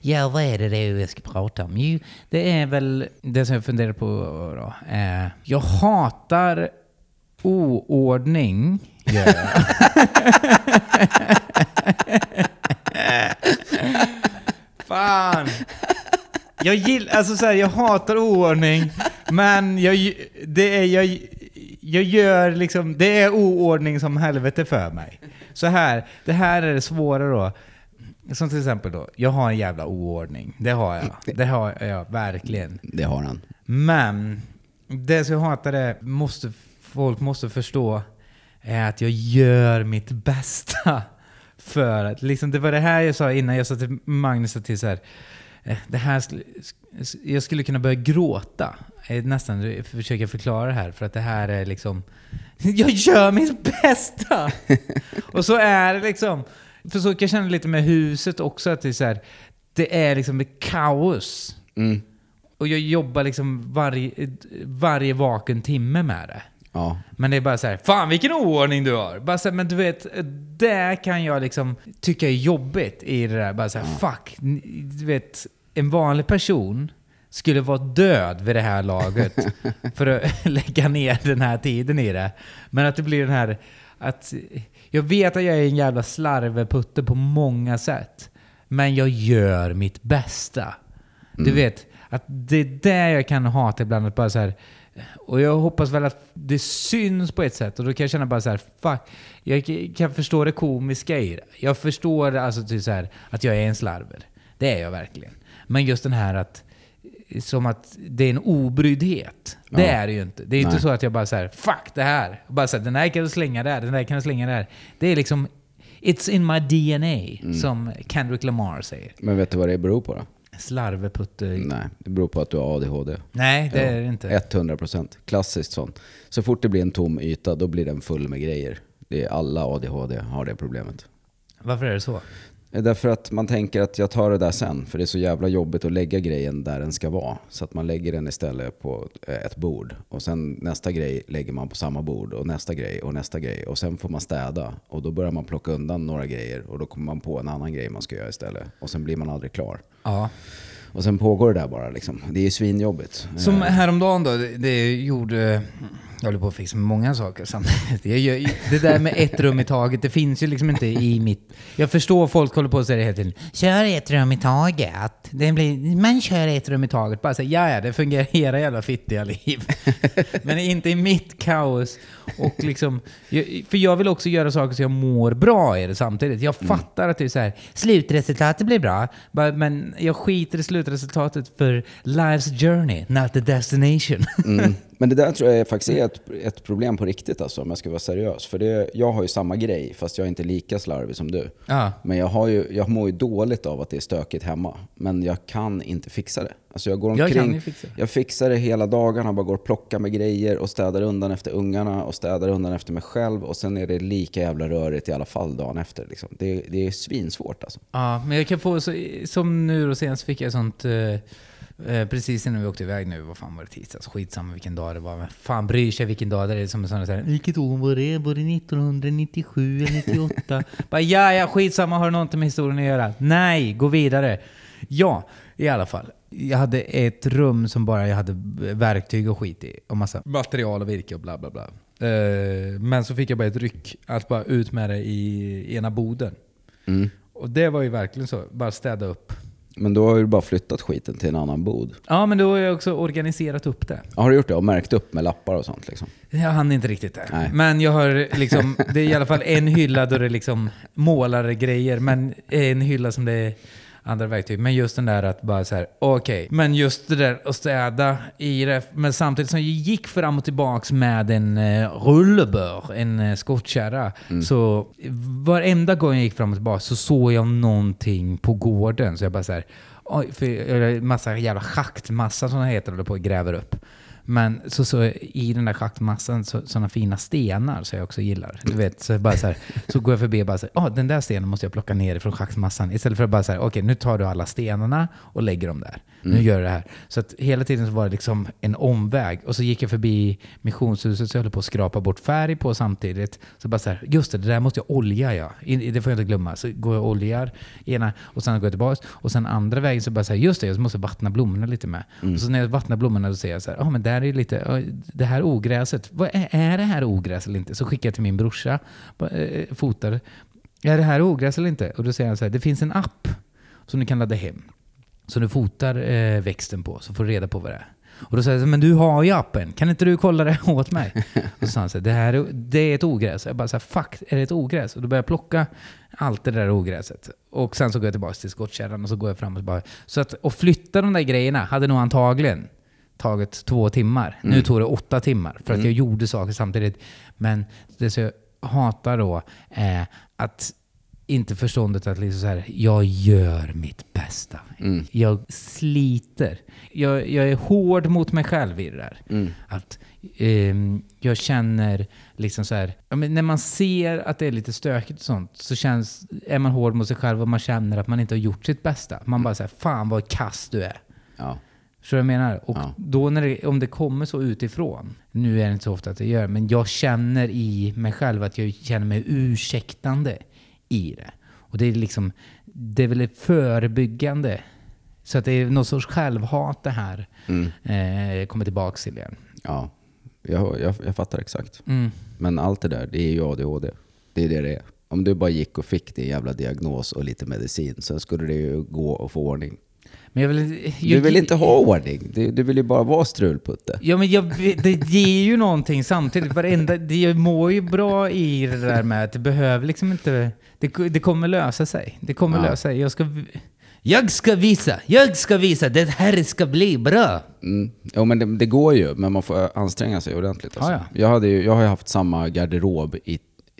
[0.00, 1.76] Ja, vad är det då jag ska prata om?
[1.76, 1.98] Jo,
[2.30, 4.06] det är väl det som jag funderar på
[4.56, 4.94] då.
[4.94, 6.68] Eh, jag hatar
[7.44, 8.78] oordning.
[9.04, 9.34] Gör jag.
[14.86, 15.46] Fan!
[16.62, 18.90] Jag gillar, alltså så här, jag hatar oordning,
[19.30, 20.12] men jag,
[20.46, 21.18] det är, jag,
[21.80, 25.20] jag gör liksom, det är oordning som helvete för mig.
[25.52, 27.52] Så här, det här är det svåra då.
[28.34, 30.56] Som till exempel då, jag har en jävla oordning.
[30.58, 31.36] Det har jag.
[31.36, 32.78] Det har jag verkligen.
[32.82, 33.40] Det har han.
[33.64, 34.42] Men
[34.86, 36.52] det som jag hatar är, måste,
[36.94, 38.02] folk måste förstå,
[38.60, 41.02] är att jag gör mitt bästa.
[41.58, 44.64] För att, liksom, det var det här jag sa innan, jag sa till Magnus att
[44.64, 44.98] till så här,
[45.62, 46.22] eh, det här
[47.24, 48.74] jag skulle kunna börja gråta.
[49.24, 52.02] Nästan försöker förklara det här, för att det här är liksom,
[52.58, 54.52] jag gör mitt bästa!
[55.32, 56.44] Och så är det liksom.
[56.90, 59.20] För så kan jag känna lite med huset också, att det är så här,
[59.72, 61.56] det är liksom ett kaos.
[61.76, 62.02] Mm.
[62.58, 64.10] Och jag jobbar liksom varje,
[64.64, 66.42] varje vaken timme med det.
[66.74, 66.98] Ja.
[67.10, 69.18] Men det är bara så här, fan vilken oordning du har!
[69.18, 70.06] Bara så här, men du vet,
[70.58, 73.52] det kan jag liksom tycka är jobbigt i det där.
[73.52, 74.36] Bara så här, fuck.
[74.38, 76.90] ni- Du vet, en vanlig person
[77.30, 79.32] skulle vara död vid det här laget
[79.94, 82.32] för att lägga ner den här tiden i det.
[82.70, 83.58] Men att det blir den här,
[83.98, 84.34] att
[84.90, 88.30] jag vet att jag är en jävla slarveputte på många sätt.
[88.68, 90.74] Men jag gör mitt bästa.
[91.36, 94.06] Du vet, att det är det jag kan hata ibland.
[94.06, 94.54] Att bara så här,
[95.18, 97.78] och jag hoppas väl att det syns på ett sätt.
[97.78, 99.00] Och då kan jag känna bara så här, fuck.
[99.42, 101.42] Jag kan förstå det komiska i det.
[101.66, 104.18] Jag förstår alltså typ så här, att jag är en slarver.
[104.58, 105.34] Det är jag verkligen.
[105.66, 106.62] Men just den här att
[107.40, 109.56] som att det är en obryddhet.
[109.70, 109.88] Det Ja.
[109.88, 110.44] är det ju inte.
[110.44, 110.82] Det är ju inte Nej.
[110.82, 112.42] så att jag bara säger fuck det här.
[112.48, 114.66] Bara så här, den här kan du slänga där, den där kan du slänga där.
[114.98, 115.48] Det är liksom,
[116.00, 117.54] it's in my DNA, Mm.
[117.54, 119.12] som Kendrick Lamar säger.
[119.18, 120.22] Men vet du vad det beror på då?
[120.58, 121.44] Slarveputte.
[121.44, 123.16] Nej, det beror på att du har ADHD.
[123.32, 124.42] Nej, det Ja, är det inte.
[124.52, 125.18] 100 procent.
[125.24, 126.00] Klassiskt sånt.
[126.28, 128.78] Så fort det blir en tom yta, då blir den full med grejer.
[129.08, 131.06] Det är alla ADHD har det problemet.
[131.62, 132.20] Varför är det så?
[132.74, 135.18] Eh, därför att man tänker att jag tar det där sen, för det är så
[135.18, 137.38] jävla jobbigt att lägga grejen där den ska vara.
[137.48, 139.94] Så att man lägger den istället på eh, ett bord.
[140.08, 143.66] Och sen nästa grej lägger man på samma bord och nästa grej och nästa grej.
[143.66, 144.74] Och sen får man städa.
[144.88, 147.72] Och då börjar man plocka undan några grejer och då kommer man på en annan
[147.72, 148.64] grej man ska göra istället.
[148.80, 149.80] Och sen blir man aldrig klar.
[150.02, 150.30] Ja.
[150.94, 152.22] Och sen pågår det där bara liksom.
[152.30, 153.28] Det är ju svinjobbigt.
[153.36, 155.60] Som Eh, häromdagen då, det- gjorde...
[156.20, 158.04] Jag håller på att fixa med många saker samtidigt.
[158.04, 161.20] Jag gör, det där med ett rum i taget, det finns ju liksom inte i
[161.20, 161.52] mitt...
[161.76, 163.32] Jag förstår folk håller på att säga det hela tiden.
[163.52, 165.12] Kör ett rum i taget.
[165.30, 167.22] Det blir, man kör ett rum i taget.
[167.22, 169.68] Bara säga ja, ja, det fungerar i era jävla fittiga liv.
[170.42, 171.98] Men inte i mitt kaos.
[172.38, 173.00] Och liksom,
[173.68, 176.40] för jag vill också göra saker så jag mår bra i det samtidigt.
[176.42, 181.52] Jag fattar att det är så här, slutresultatet blir bra, men jag skiter i slutresultatet
[181.58, 184.26] för life's journey, not the destination.
[184.44, 187.68] Mm, Men det där tror jag faktiskt är ett, ett problem på riktigt alltså, om
[187.68, 188.46] jag ska vara seriös.
[188.46, 191.50] För det, jag har ju samma grej, fast jag är inte lika slarvig som du.
[191.66, 191.92] Ja.
[192.02, 194.76] Men jag, har ju, jag mår ju dåligt av att det är stökigt hemma.
[194.94, 196.52] Men jag kan inte fixa det.
[196.72, 199.64] Alltså jag går Jag omkring, ju fixa jag fixar det hela dagarna, bara går och
[199.64, 203.44] plockar med grejer och städar undan efter ungarna och städar undan efter mig själv.
[203.44, 206.06] Och sen är det lika jävla rörigt i alla fall dagen efter.
[206.08, 206.28] Liksom.
[206.38, 207.80] Det, det är svinsvårt alltså.
[207.92, 210.92] Ja, men jag kan få, så, som nu och senast fick jag sånt, eh,
[211.86, 214.06] eh, precis innan vi åkte iväg nu, vad fan var det tisdags?
[214.06, 215.16] Skitsamma vilken dag det var.
[215.16, 217.96] Men fan bryr sig vilken dag det är som är sån här, vilket år var
[217.96, 218.18] det?
[218.18, 220.62] Var det 1997 eller 98?
[220.90, 223.14] Bara ja, ja, skitsamma, har det någonting med historien att göra?
[223.18, 224.40] Nej, gå vidare.
[224.88, 226.10] Ja, i alla fall.
[226.30, 228.32] Jag hade ett rum som bara jag hade
[228.74, 229.80] verktyg och skit i.
[229.86, 231.62] Och massa material och virke och bla bla bla.
[232.08, 235.90] Eh, men så fick jag bara ett ryck att bara ut med det i ena
[235.90, 236.34] boden.
[236.86, 237.10] Mm.
[237.32, 238.44] Och det var ju verkligen så.
[238.50, 239.32] Bara städa upp.
[239.76, 241.94] Men då har du bara flyttat skiten till en annan bod.
[242.08, 244.00] Ja, men då har jag också organiserat upp det.
[244.14, 244.54] Har du gjort det?
[244.54, 246.08] Och märkt upp med lappar och sånt liksom?
[246.30, 247.28] Jag hann inte riktigt det.
[247.32, 247.50] Nej.
[247.52, 251.50] Men jag har liksom, det är i alla fall en hylla då det liksom målar
[251.50, 253.54] grejer, men en hylla som det är
[254.04, 254.58] andra verktyg.
[254.58, 256.48] Men just den där att bara så här, okej.
[256.50, 258.82] Men just det där att städa i det.
[258.94, 264.12] Men samtidigt som jag gick fram och tillbaks med en uh, rullebör, en uh, skottkärra.
[264.44, 264.86] Så
[265.44, 269.18] varenda gång jag gick fram och tillbaks så såg jag någonting på gården.
[269.18, 269.64] Så jag bara så här,
[270.04, 273.76] oj, för massa jävla schaktmassa som det heter, håller på och gräver upp.
[274.24, 278.60] Men så, så i den där schaktmassan, så, sådana fina stenar som jag också gillar.
[278.64, 279.56] Du vet, så, bara så, här,
[279.88, 281.94] så går jag förbi och bara så här, ah, den där stenen måste jag plocka
[281.94, 282.92] ner från schaktmassan.
[282.92, 286.02] Istället för att bara säga, okej nu tar du alla stenarna och lägger dem där.
[286.22, 286.84] Nu gör du det här.
[287.08, 289.40] Så att hela tiden så var det liksom en omväg.
[289.46, 292.74] Och så gick jag förbi missionshuset så jag höll på att skrapa bort färg på
[292.74, 293.38] samtidigt.
[293.58, 295.52] Så bara så här, just det, det där måste jag olja ja.
[295.92, 296.56] Det får jag inte glömma.
[296.56, 297.50] Så går jag och oljar
[297.84, 299.06] ena och sen går jag tillbaka.
[299.08, 301.86] Och sen andra vägen så bara så här, just det, jag måste vattna blommorna lite
[301.86, 302.04] med.
[302.34, 304.32] Och så när jag vattnar blommorna så ser jag så här, ja men där är
[304.32, 307.74] lite, det här ogräset, vad är, är det här ogräs eller inte?
[307.74, 308.78] Så skickar jag till min brorsa,
[309.18, 310.20] bara, eh, fotar.
[310.82, 311.90] Är det här ogräs eller inte?
[311.90, 313.28] Och då säger han så här, det finns en app
[313.86, 314.62] som du kan ladda hem.
[315.26, 317.88] Så du fotar eh, växten på, så får du reda på vad det är.
[318.20, 320.90] Och då säger jag, men du har ju appen, kan inte du kolla det åt
[320.90, 321.12] mig?
[321.60, 323.46] och så sa han så här, det här är, det är ett ogräs.
[323.46, 324.96] Jag bara så här, fuck, är det ett ogräs?
[324.96, 325.66] Och då börjar jag plocka
[326.18, 327.30] allt det där ogräset.
[327.50, 329.88] Och sen så går jag tillbaka till skottkärran och så går jag fram och tillbaka.
[330.06, 332.68] Så att, att flytta de där grejerna hade nog antagligen
[333.16, 334.38] tagit två timmar.
[334.42, 336.98] Nu tog det åtta timmar för att jag gjorde saker samtidigt.
[337.36, 337.64] Men
[337.98, 338.32] det som jag
[338.68, 340.06] hatar då är
[340.36, 340.72] att
[341.26, 344.60] inte förståndet att liksom så här, jag gör mitt bästa.
[345.10, 346.58] Jag sliter.
[346.92, 349.22] Jag, jag är hård mot mig själv i det där.
[349.68, 349.98] Att
[350.38, 352.06] ehm, jag känner
[352.36, 356.26] liksom så här, när man ser att det är lite stökigt och sånt så känns,
[356.46, 358.82] är man hård mot sig själv och man känner att man inte har gjort sitt
[358.82, 359.20] bästa.
[359.24, 361.00] Man bara säger fan vad kass du är.
[361.36, 361.58] Ja.
[362.04, 362.60] Förstår vad jag menar?
[362.70, 362.94] Och Ja.
[362.96, 366.18] då när det, om det kommer så utifrån, nu är det inte så ofta att
[366.18, 370.38] det gör, men jag känner i mig själv att jag känner mig ursäktande
[370.88, 371.30] i det.
[371.46, 372.32] Och det är liksom,
[372.64, 374.60] det är väl ett förebyggande.
[375.22, 377.26] Så att det är någon sorts självhat det här
[377.82, 379.36] eh, kommer tillbaks till igen.
[379.62, 379.90] ja.
[380.48, 381.82] Jag, jag, jag fattar exakt.
[381.86, 382.10] Mm.
[382.38, 383.90] Men allt det där, det är ju ADHD.
[384.32, 384.82] Det är det det är.
[385.08, 388.54] Om du bara gick och fick din jävla diagnos och lite medicin, sen skulle det
[388.54, 389.76] ju gå att få ordning.
[390.36, 392.30] Men jag vill, jag, Du vill inte ha ordning.
[392.34, 393.98] Du, du vill ju bara vara strulputte.
[394.02, 394.44] Ja, men jag,
[394.82, 396.54] det ger ju någonting samtidigt.
[396.54, 400.50] Varenda, det, mår ju bra i det där med att det behöver liksom inte...
[400.78, 402.18] Det, det kommer lösa sig.
[402.20, 402.62] Det kommer Ja.
[402.62, 402.98] lösa sig.
[403.00, 403.26] Jag ska,
[404.02, 405.00] jag ska visa!
[405.06, 405.88] Jag ska visa!
[405.88, 407.40] Det här ska bli bra!
[407.62, 407.90] Mm.
[408.14, 410.76] Jo men det, det går ju, men man får anstränga sig ordentligt.
[410.76, 410.92] Alltså.
[410.92, 411.20] Ja, ja.
[411.20, 413.38] Jag, hade ju, jag har ju haft samma garderob i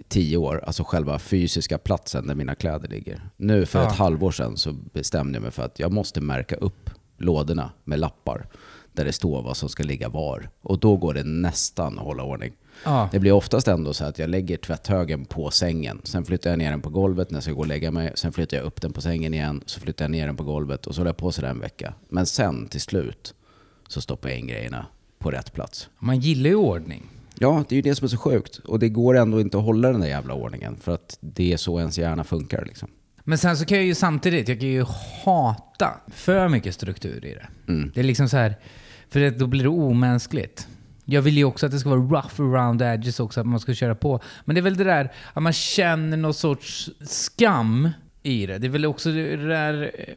[0.09, 3.21] tio år, alltså själva fysiska platsen där mina kläder ligger.
[3.37, 3.87] Nu för Ja.
[3.89, 7.99] ett halvår sedan så bestämde jag mig för att jag måste märka upp lådorna med
[7.99, 8.47] lappar
[8.93, 10.49] där det står vad som ska ligga var.
[10.63, 12.53] Och då går det nästan att hålla ordning.
[12.85, 13.09] Ja.
[13.13, 16.01] Det blir oftast ändå så att jag lägger tvätthögen på sängen.
[16.05, 18.13] Sen flyttar jag ner den på golvet när jag ska gå och lägga mig.
[18.15, 19.63] Sen flyttar jag upp den på sängen igen.
[19.67, 21.95] Så flyttar jag ner den på golvet och så håller jag på sådär en vecka.
[22.09, 23.35] Men sen till slut
[23.89, 24.87] så stoppar jag in grejerna
[25.19, 25.89] på rätt plats.
[25.99, 27.07] Man gillar ju ordning.
[27.39, 28.59] Ja, det är ju det som är så sjukt.
[28.59, 30.77] Och det går ändå inte att hålla den där jävla ordningen.
[30.81, 32.89] För att det är så ens hjärna funkar liksom.
[33.25, 34.85] Men sen så kan jag ju samtidigt, jag kan ju
[35.25, 37.73] hata för mycket struktur i det.
[37.73, 37.93] Mm.
[37.95, 38.55] Det är liksom så här,
[39.11, 40.69] för det, då blir det omänskligt.
[41.05, 43.61] Jag vill ju också att det ska vara rough around the edges också, att man
[43.61, 44.21] ska köra på.
[44.45, 47.89] Men det är väl det där att man känner någon sorts skam
[48.25, 48.59] i det.
[48.59, 50.15] Det är väl också det där, eh,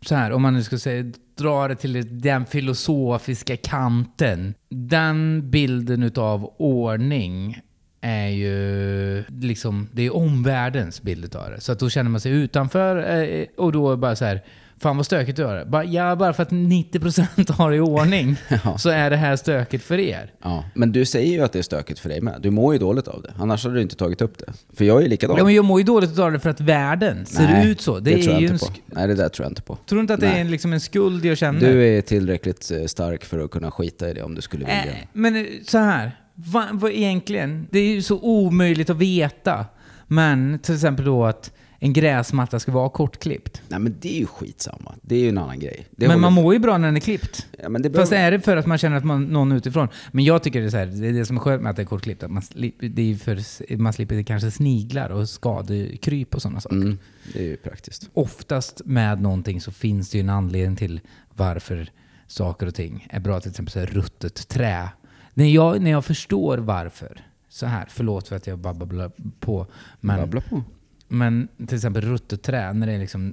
[0.00, 4.54] så här, om man nu ska säga, dra det till den filosofiska kanten.
[4.68, 7.60] Den bilden utav ordning
[8.00, 11.60] är ju liksom, det är omvärldens bild utav det.
[11.60, 14.42] Så att då känner man sig utanför eh, och då är bara så här,
[14.82, 15.64] Fan vad stökigt du har det.
[15.64, 18.78] Bara, ja, bara för att 90% har det i ordning Ja.
[18.78, 20.32] så är det här stökigt för er.
[20.42, 22.40] Ja, men du säger ju att det är stökigt för dig med.
[22.42, 23.32] Du mår ju dåligt av det.
[23.38, 24.52] Annars hade du inte tagit upp det.
[24.76, 25.36] För jag är ju likadan.
[25.38, 27.98] Ja, men jag mår ju dåligt av det för att världen ser Nej, ut så.
[27.98, 28.72] Det, tror är jag inte på.
[28.86, 29.78] Nej, det där tror jag inte på.
[29.86, 30.36] Tror du inte att det Nej.
[30.36, 31.60] är en, liksom en skuld jag känner?
[31.60, 34.84] Du är tillräckligt eh, stark för att kunna skita i det om du skulle vilja.
[34.84, 36.16] Äh, men eh, så här.
[36.34, 37.66] Vad, vad egentligen?
[37.70, 39.66] Det är ju så omöjligt att veta.
[40.06, 41.52] Men till exempel då att
[41.82, 43.62] en gräsmatta ska vara kortklippt.
[43.68, 44.94] Nej men det är ju skitsamma.
[45.02, 45.86] Det är ju en annan grej.
[45.90, 47.46] Det men håller- man mår ju bra när den är klippt.
[47.62, 49.88] Ja, men det Fast är det för att man känner att man någon utifrån?
[50.12, 51.76] Men jag tycker det är så här, det är det som är skönt med att
[51.76, 52.22] det är kortklippt.
[52.22, 52.42] Att man,
[52.78, 56.76] det är för, man slipper kanske sniglar och skadekryp och sådana saker.
[56.76, 56.98] Mm,
[57.32, 58.10] det är ju praktiskt.
[58.12, 61.00] Oftast med någonting så finns det ju en anledning till
[61.36, 61.90] varför
[62.26, 63.40] saker och ting är bra.
[63.40, 64.88] Till exempel så här ruttet trä.
[65.34, 69.10] När jag, när jag förstår varför, så här, förlåt för att jag babblar
[69.40, 69.66] på.
[70.00, 70.62] Men, Babbla på.
[71.10, 73.32] Men till exempel ruttet trä, när det är liksom,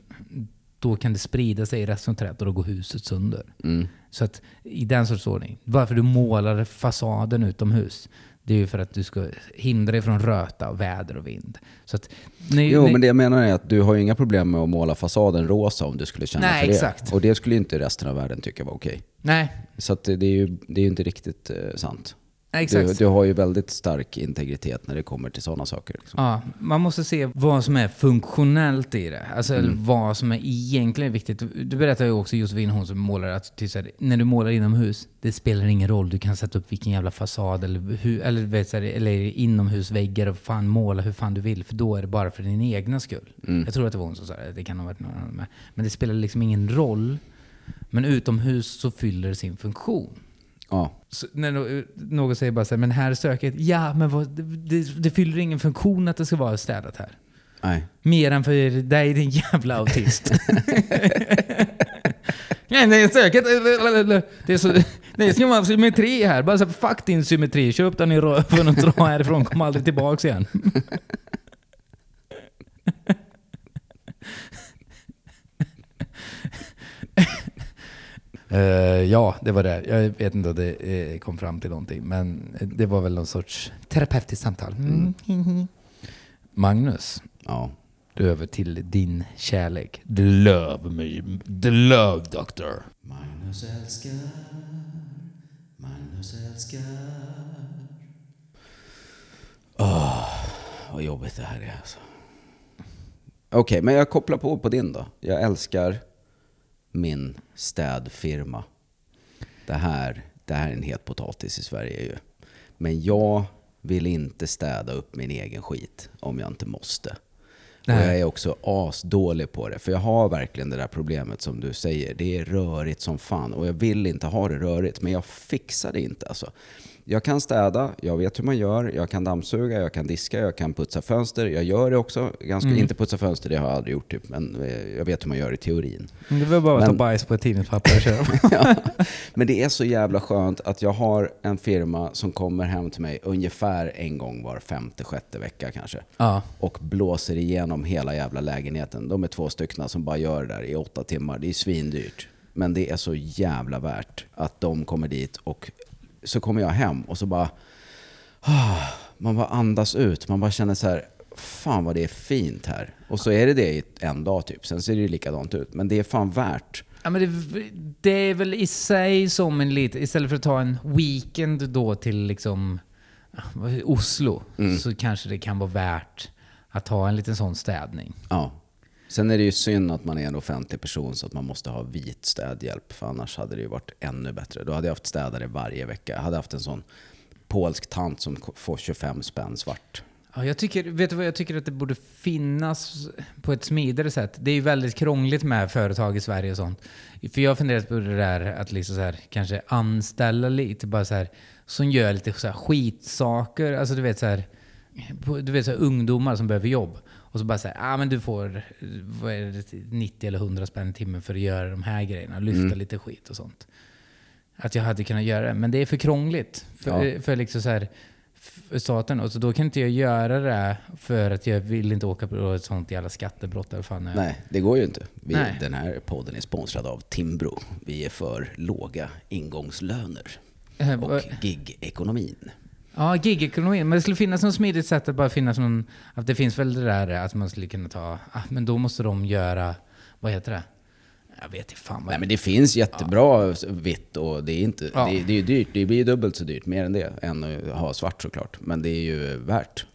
[0.79, 3.43] då kan det sprida sig i resten av trädet och då går huset sönder.
[3.63, 3.87] Mm.
[4.09, 5.57] Så att i den sorts ordning.
[5.63, 8.09] Varför du målar fasaden utomhus,
[8.43, 11.57] det är ju för att du ska hindra dig från röta, och väder och vind.
[11.85, 12.09] Så att,
[12.51, 14.61] ni, Jo, ni, men det jag menar är att du har ju inga problem med
[14.61, 16.73] att måla fasaden rosa om du skulle känna Nej, för det.
[16.73, 17.13] exakt.
[17.13, 19.01] Och det skulle ju inte resten av världen tycka var okej.
[19.21, 22.15] Nej, Så det är ju det är inte riktigt eh, sant.
[22.51, 25.95] Du, du har ju väldigt stark integritet när det kommer till sådana saker.
[25.99, 26.23] Liksom.
[26.23, 29.25] Ja, man måste se vad som är funktionellt i det.
[29.35, 29.85] Alltså Mm.
[29.85, 31.39] vad som är egentligen viktigt.
[31.55, 35.07] Du berättar ju också Josefin, hon som målar, att typ här, när du målar inomhus,
[35.21, 36.09] det spelar ingen roll.
[36.09, 40.37] Du kan sätta upp vilken jävla fasad eller, hur, eller, vet, här, eller inomhusväggar och
[40.37, 41.63] fan måla hur fan du vill.
[41.63, 43.29] För då är det bara för din egna skull.
[43.47, 43.63] Mm.
[43.65, 44.51] Jag tror att det var hon som sa det.
[44.55, 45.45] Det kan ha varit någon annan med.
[45.73, 47.17] Men det spelar liksom ingen roll.
[47.89, 50.09] Men utomhus så fyller det sin funktion.
[50.69, 50.91] Ja.
[51.09, 53.55] Så när nå- någon säger bara så här, men här är stökigt.
[53.59, 57.09] Ja, men vad, det, det, det fyller ingen funktion att det ska vara städat här.
[57.63, 57.85] Nej.
[58.01, 60.31] Mer än för dig din jävla autist.
[62.67, 63.45] Nej, det är stökigt.
[64.45, 64.73] Det, är så,
[65.15, 66.43] det ska vara symmetri här.
[66.43, 67.73] Bara så här, fuck din symmetri.
[67.73, 69.45] Köp den i röven och dra härifrån.
[69.45, 70.45] Kom aldrig tillbaks igen.
[78.49, 78.59] Eh,
[79.03, 79.83] ja, det var det.
[79.87, 80.71] Jag vet inte om det
[81.13, 84.73] eh, kom fram till någonting, men det var väl någon sorts terapeutiskt samtal.
[84.73, 85.67] Mm.
[86.53, 87.69] Magnus, Ja.
[88.15, 90.01] över till din kärlek.
[90.15, 91.21] The love me,
[91.61, 92.83] the love doctor.
[93.01, 94.11] Magnus älskar,
[95.77, 96.81] Magnus älskar.
[99.79, 100.29] Åh,
[100.93, 101.97] vad jobbigt det här är alltså.
[103.49, 105.05] Okej, men jag kopplar på på din då.
[105.19, 105.95] Jag älskar
[106.97, 108.63] min städfirma.
[109.65, 112.15] Det här, det här är en het potatis i Sverige ju.
[112.77, 113.43] Men jag
[113.81, 117.09] vill inte städa upp min egen skit om jag inte måste.
[117.87, 118.07] Och Nej.
[118.07, 119.79] jag är också asdålig på det.
[119.79, 122.13] För jag har verkligen det där problemet som du säger.
[122.13, 123.53] Det är rörigt som fan.
[123.53, 125.01] Och jag vill inte ha det rörigt.
[125.01, 126.51] Men jag fixar det inte alltså.
[127.09, 128.91] Jag kan städa, jag vet hur man gör.
[128.95, 131.45] Jag kan dammsuga, jag kan diska, jag kan putsa fönster.
[131.45, 132.31] Jag gör det också.
[132.39, 132.81] Ganska, Mm.
[132.81, 134.11] Inte putsa fönster, det har jag aldrig gjort.
[134.11, 134.29] Typ.
[134.29, 136.07] Men eh, jag vet hur man gör i teorin.
[136.29, 138.25] Det var bara att Men- ta bajs på ett tidningspapper och köra.
[138.51, 138.75] ja.
[139.33, 143.01] Men det är så jävla skönt att jag har en firma som kommer hem till
[143.01, 145.99] mig ungefär en gång var femte, sjätte vecka kanske.
[146.17, 146.41] ja.
[146.59, 149.07] Och blåser igenom hela jävla lägenheten.
[149.07, 151.39] De är två stycken som bara gör det där i åtta timmar.
[151.39, 152.27] Det är svindyrt.
[152.53, 155.71] Men det är så jävla värt att de kommer dit och
[156.23, 157.49] så kommer jag hem och så bara...
[158.41, 158.77] ah,
[159.17, 160.27] Man bara andas ut.
[160.27, 161.05] Man bara känner så här,
[161.35, 162.93] fan vad det är fint här.
[163.09, 164.65] Och så är det det i en dag typ.
[164.65, 165.73] Sen ser det ju likadant ut.
[165.73, 166.83] Men det är fan värt.
[167.03, 167.63] Ja, men det,
[168.01, 170.01] det är väl i sig som en liten...
[170.01, 172.79] Istället för att ta en weekend då till liksom
[173.53, 174.77] det, Oslo Mm.
[174.77, 176.29] så kanske det kan vara värt
[176.69, 178.13] att ha en liten sån städning.
[178.29, 178.51] Ja.
[179.07, 181.69] Sen är det ju synd att man är en offentlig person så att man måste
[181.69, 182.93] ha vit städhjälp.
[182.93, 184.63] För annars hade det ju varit ännu bättre.
[184.63, 186.13] Då hade jag haft städare varje vecka.
[186.13, 186.83] Jag hade haft en sån
[187.47, 190.03] polsk tant som får 25 spänn svart.
[190.35, 193.07] Ja, jag tycker, vet du vad jag tycker att det borde finnas
[193.41, 194.37] på ett smidigare sätt?
[194.39, 196.81] Det är ju väldigt krångligt med företag i Sverige och sånt.
[197.33, 201.05] För jag har funderat på det där att liksom så här, kanske anställa lite bara
[201.05, 201.29] så här,
[201.65, 203.73] som gör lite så här skitsaker.
[203.73, 204.43] Alltså du vet så här,
[205.41, 206.99] du vet så här, ungdomar som behöver jobb.
[207.31, 208.61] Och så bara säga, ah, men du får
[209.21, 212.39] vad är det, 90 eller 100 spänn i timmen för att göra de här grejerna.
[212.39, 212.77] Lyfta Mm.
[212.77, 213.67] lite skit och sånt.
[214.55, 215.53] Att jag hade kunnat göra det.
[215.53, 217.21] Men det är för krångligt för, Ja.
[217.21, 217.87] för liksom så här,
[218.69, 219.19] för staten.
[219.19, 222.53] Och så då kan inte jag göra det för att jag vill inte åka på
[222.53, 224.09] ett sånt jävla skattebrott eller fan.
[224.15, 225.05] Nej, det går ju inte.
[225.13, 225.35] Vi.
[225.59, 227.59] Den här podden är sponsrad av Timbro.
[227.85, 230.23] Vi är för låga ingångslöner
[230.79, 232.35] Eh, och gig-ekonomin.
[232.97, 233.89] Ja, gigekonomin.
[233.89, 235.85] Men det skulle finnas något smidigt sätt att bara finnas någon...
[236.13, 238.19] Att det finns väl det där att man skulle kunna ta...
[238.31, 239.75] Ah, men då måste de göra...
[240.19, 240.63] Vad heter det?
[241.41, 242.09] Jag vet inte fan vad...
[242.11, 245.05] Nej men det finns jättebra vitt och det är inte, Ja.
[245.11, 245.67] det, det är ju dyrt.
[245.73, 248.57] Det blir ju dubbelt så dyrt, mer än det, än att ha svart såklart.
[248.59, 249.85] Men det är ju värt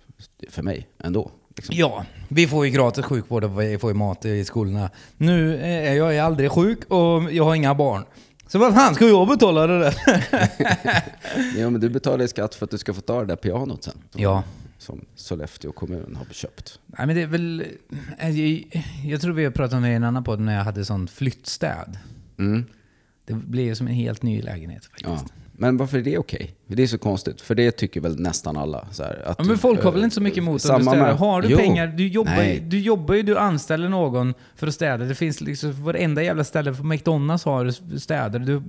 [0.51, 1.31] för mig ändå.
[1.57, 1.75] Liksom.
[1.79, 4.91] Ja, vi får ju gratis sjukvård och vi får ju mat i skolorna.
[5.17, 8.05] Nu är jag aldrig sjuk och jag har inga barn.
[8.53, 9.95] Så vad fan ska jag betala det där?
[11.59, 13.85] Ja men du betalar ju skatt för att du ska få ta det där pianot
[13.85, 13.95] sen.
[14.15, 14.45] Ja.
[14.79, 16.79] Som Sollefteå kommun har köpt.
[16.87, 17.65] Nej men det är väl...
[18.19, 20.65] eh, Jag, jag tror vi har pratat om det i en annan podd när jag
[20.65, 21.99] hade sån flyttstäd.
[22.39, 22.65] Mm.
[23.27, 25.09] Det ju som en helt ny lägenhet faktiskt.
[25.29, 25.42] Ja.
[25.63, 26.55] Men varför är det okej?
[26.67, 28.87] Det är så konstigt, för det tycker väl nästan alla.
[28.93, 30.85] Så här, att Ja, men folk har väl eh, inte så mycket emot att du
[30.85, 31.13] städar.
[31.15, 31.59] Har du Jo.
[31.59, 32.55] pengar, du jobbar, Nej.
[32.55, 35.05] ju- du jobbar ju, du anställer någon för att städa.
[35.05, 38.63] Det finns liksom varenda jävla ställe, på McDonalds har du städare, du,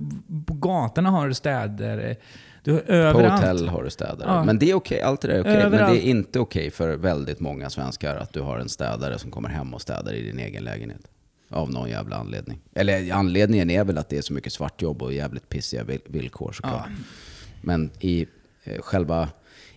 [0.46, 2.16] på gatorna har du städare.
[2.62, 4.28] Du På hotell har du städare.
[4.28, 4.44] Ja.
[4.44, 5.52] Men det är okej, allt det där är okej.
[5.56, 5.94] Men Överallt.
[5.94, 9.48] det är inte okej för väldigt många svenskar att du har en städare som kommer
[9.48, 11.00] hem och städar i din egen lägenhet.
[11.48, 12.60] Av någon jävla anledning.
[12.74, 16.52] Eller anledningen är väl att det är så mycket svartjobb och jävligt pissiga vil- villkor
[16.52, 16.88] såklart.
[17.62, 18.26] Men i
[18.64, 19.28] eh, själva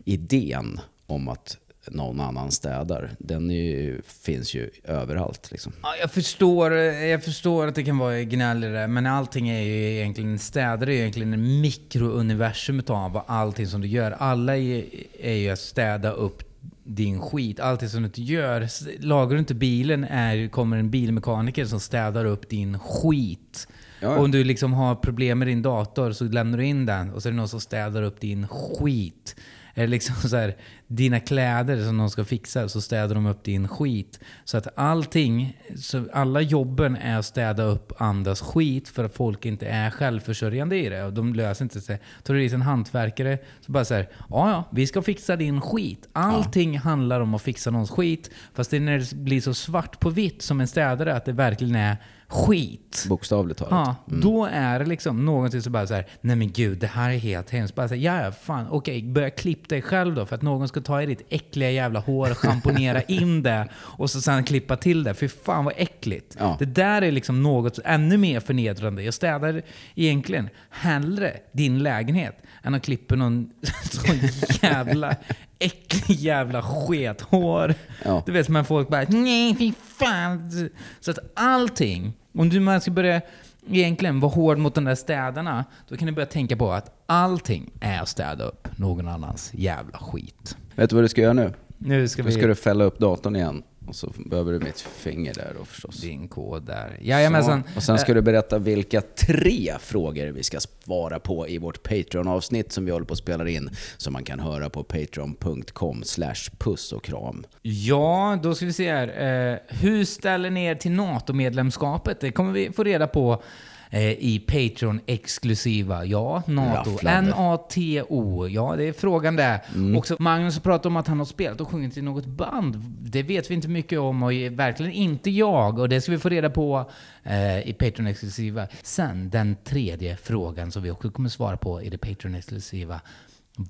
[0.06, 1.58] idén om att
[1.92, 5.52] någon annan städar, den ju, finns ju överallt.
[5.52, 5.74] Liksom.
[5.84, 10.40] Ja, jag, förstår, jag förstår att det kan vara gnälligare, men allting är ju egentligen,
[10.40, 14.12] städare är ju egentligen en mikrouniversum av allting som du gör.
[14.12, 14.86] Alla är,
[15.20, 16.47] är ju att städa upp
[16.88, 17.60] din skit.
[17.60, 18.68] Allting som du inte gör.
[19.06, 23.68] Lagar du inte bilen är, kommer en bilmekaniker som städar upp din skit.
[24.00, 24.20] Ja, ja.
[24.20, 27.30] Om du liksom har problem med din dator så lämnar du in den och så
[27.30, 29.36] är det någon som städar upp din skit.
[29.78, 30.56] Eller liksom så här,
[30.88, 34.20] dina kläder som någon ska fixa så städar de upp din skit.
[34.44, 39.46] Så att allting, så alla jobben är att städa upp andras skit för att folk
[39.46, 41.04] inte är självförsörjande i det.
[41.04, 42.00] Och de löser inte sig.
[42.24, 45.62] Tar du dit en hantverkare så bara så här, ja ja, vi ska fixa din
[45.62, 46.08] skit.
[46.14, 48.32] Allting handlar om att fixa någons skit.
[48.54, 51.34] Fast det är när det blir så svart på vitt som en städare att det
[51.34, 51.98] verkligen är
[52.28, 53.06] skit.
[53.10, 53.72] Bokstavligt talat.
[53.72, 57.10] Ja, då är det liksom någonting som bara så här, nej men gud, det här
[57.10, 57.76] är helt hemskt.
[57.76, 60.82] Bara så här, ja, fan, okej, börja klippa dig själv då för att någon ska
[60.82, 65.04] ta i ditt äckliga jävla hår och schamponera in det och så sen klippa till
[65.04, 65.14] det.
[65.14, 66.36] Fy fan vad äckligt.
[66.40, 66.56] Ja.
[66.60, 69.04] Det där är liksom något ännu mer förnedrande.
[69.04, 69.62] Jag städar
[69.96, 73.50] egentligen hellre din lägenhet än att klippa någon
[73.92, 74.16] sån
[74.62, 75.16] jävla
[75.60, 77.74] äcklig jävla skethår.
[78.06, 78.24] Ja.
[78.26, 80.70] Du vet, men folk bara nej fy fan.
[81.00, 83.22] Så att allting, om du man ska börja
[83.70, 87.72] egentligen vara hård mot de där städarna, då kan du börja tänka på att allting
[87.80, 90.58] är att städa upp någon annans jävla skit.
[90.76, 91.54] Vet du vad du ska göra nu?
[91.78, 92.34] Nu ska Då vi...
[92.34, 93.64] ska du fälla upp datorn igen.
[93.88, 96.02] Och så behöver du mitt finger där då förstås.
[96.02, 96.98] Din kod där.
[97.02, 97.64] Jajamensan.
[97.76, 102.72] Och sen ska du berätta vilka tre frågor vi ska svara på i vårt Patreon-avsnitt
[102.72, 103.70] som vi håller på att spela in.
[103.98, 107.46] Som man kan höra på patreon.com slash puss och kram.
[107.62, 109.08] Ja, då ska vi se här.
[109.08, 112.20] Eh, hur ställer ni er till NATO-medlemskapet?
[112.20, 113.44] Det kommer vi få reda på
[113.90, 116.06] eh, i Patreon-exklusiva.
[116.06, 116.92] Ja, NATO.
[116.92, 117.32] Rafflande.
[117.32, 118.48] N-A-T-O.
[118.48, 119.60] Ja, det är frågan där.
[119.98, 122.76] Också Magnus har pratat om att han har spelat och sjungit i något band.
[123.00, 125.80] Det vet vi inte mycket om och verkligen inte jag.
[125.80, 126.92] Och det ska vi få reda på
[127.24, 128.68] eh, i Patreon-exklusiva.
[128.84, 133.00] Sen den tredje frågan som vi också kommer svara på i det Patreon-exklusiva.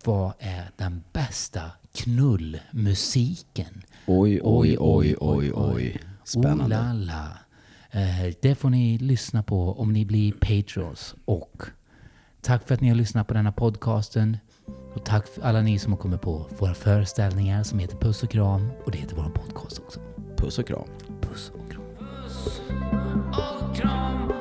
[0.03, 1.61] Vad är den bästa
[1.93, 3.83] knullmusiken?
[4.05, 6.01] Oj, oj, oj, oj, oj.
[6.23, 6.75] Spännande.
[6.75, 7.46] Oh la la.
[7.97, 11.15] Eh, det får ni lyssna på om ni blir Patreons.
[11.25, 11.63] Och
[12.41, 14.37] tack för att ni har lyssnat på denna podcasten.
[14.95, 18.29] Och tack för alla ni som har kommit på våra föreställningar som heter Puss och
[18.29, 18.69] kram.
[18.85, 19.99] Och det heter vår podcast också.
[20.37, 20.87] Puss och kram.
[21.21, 21.83] Puss och kram.
[23.31, 24.31] och kram,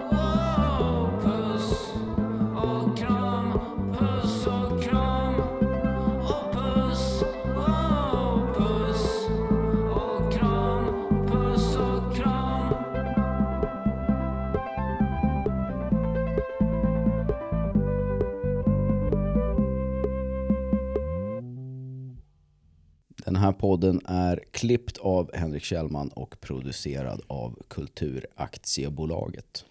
[23.27, 29.64] Den här podden är klippt av Henrik Kjellman och producerad av Kulturaktiebolaget.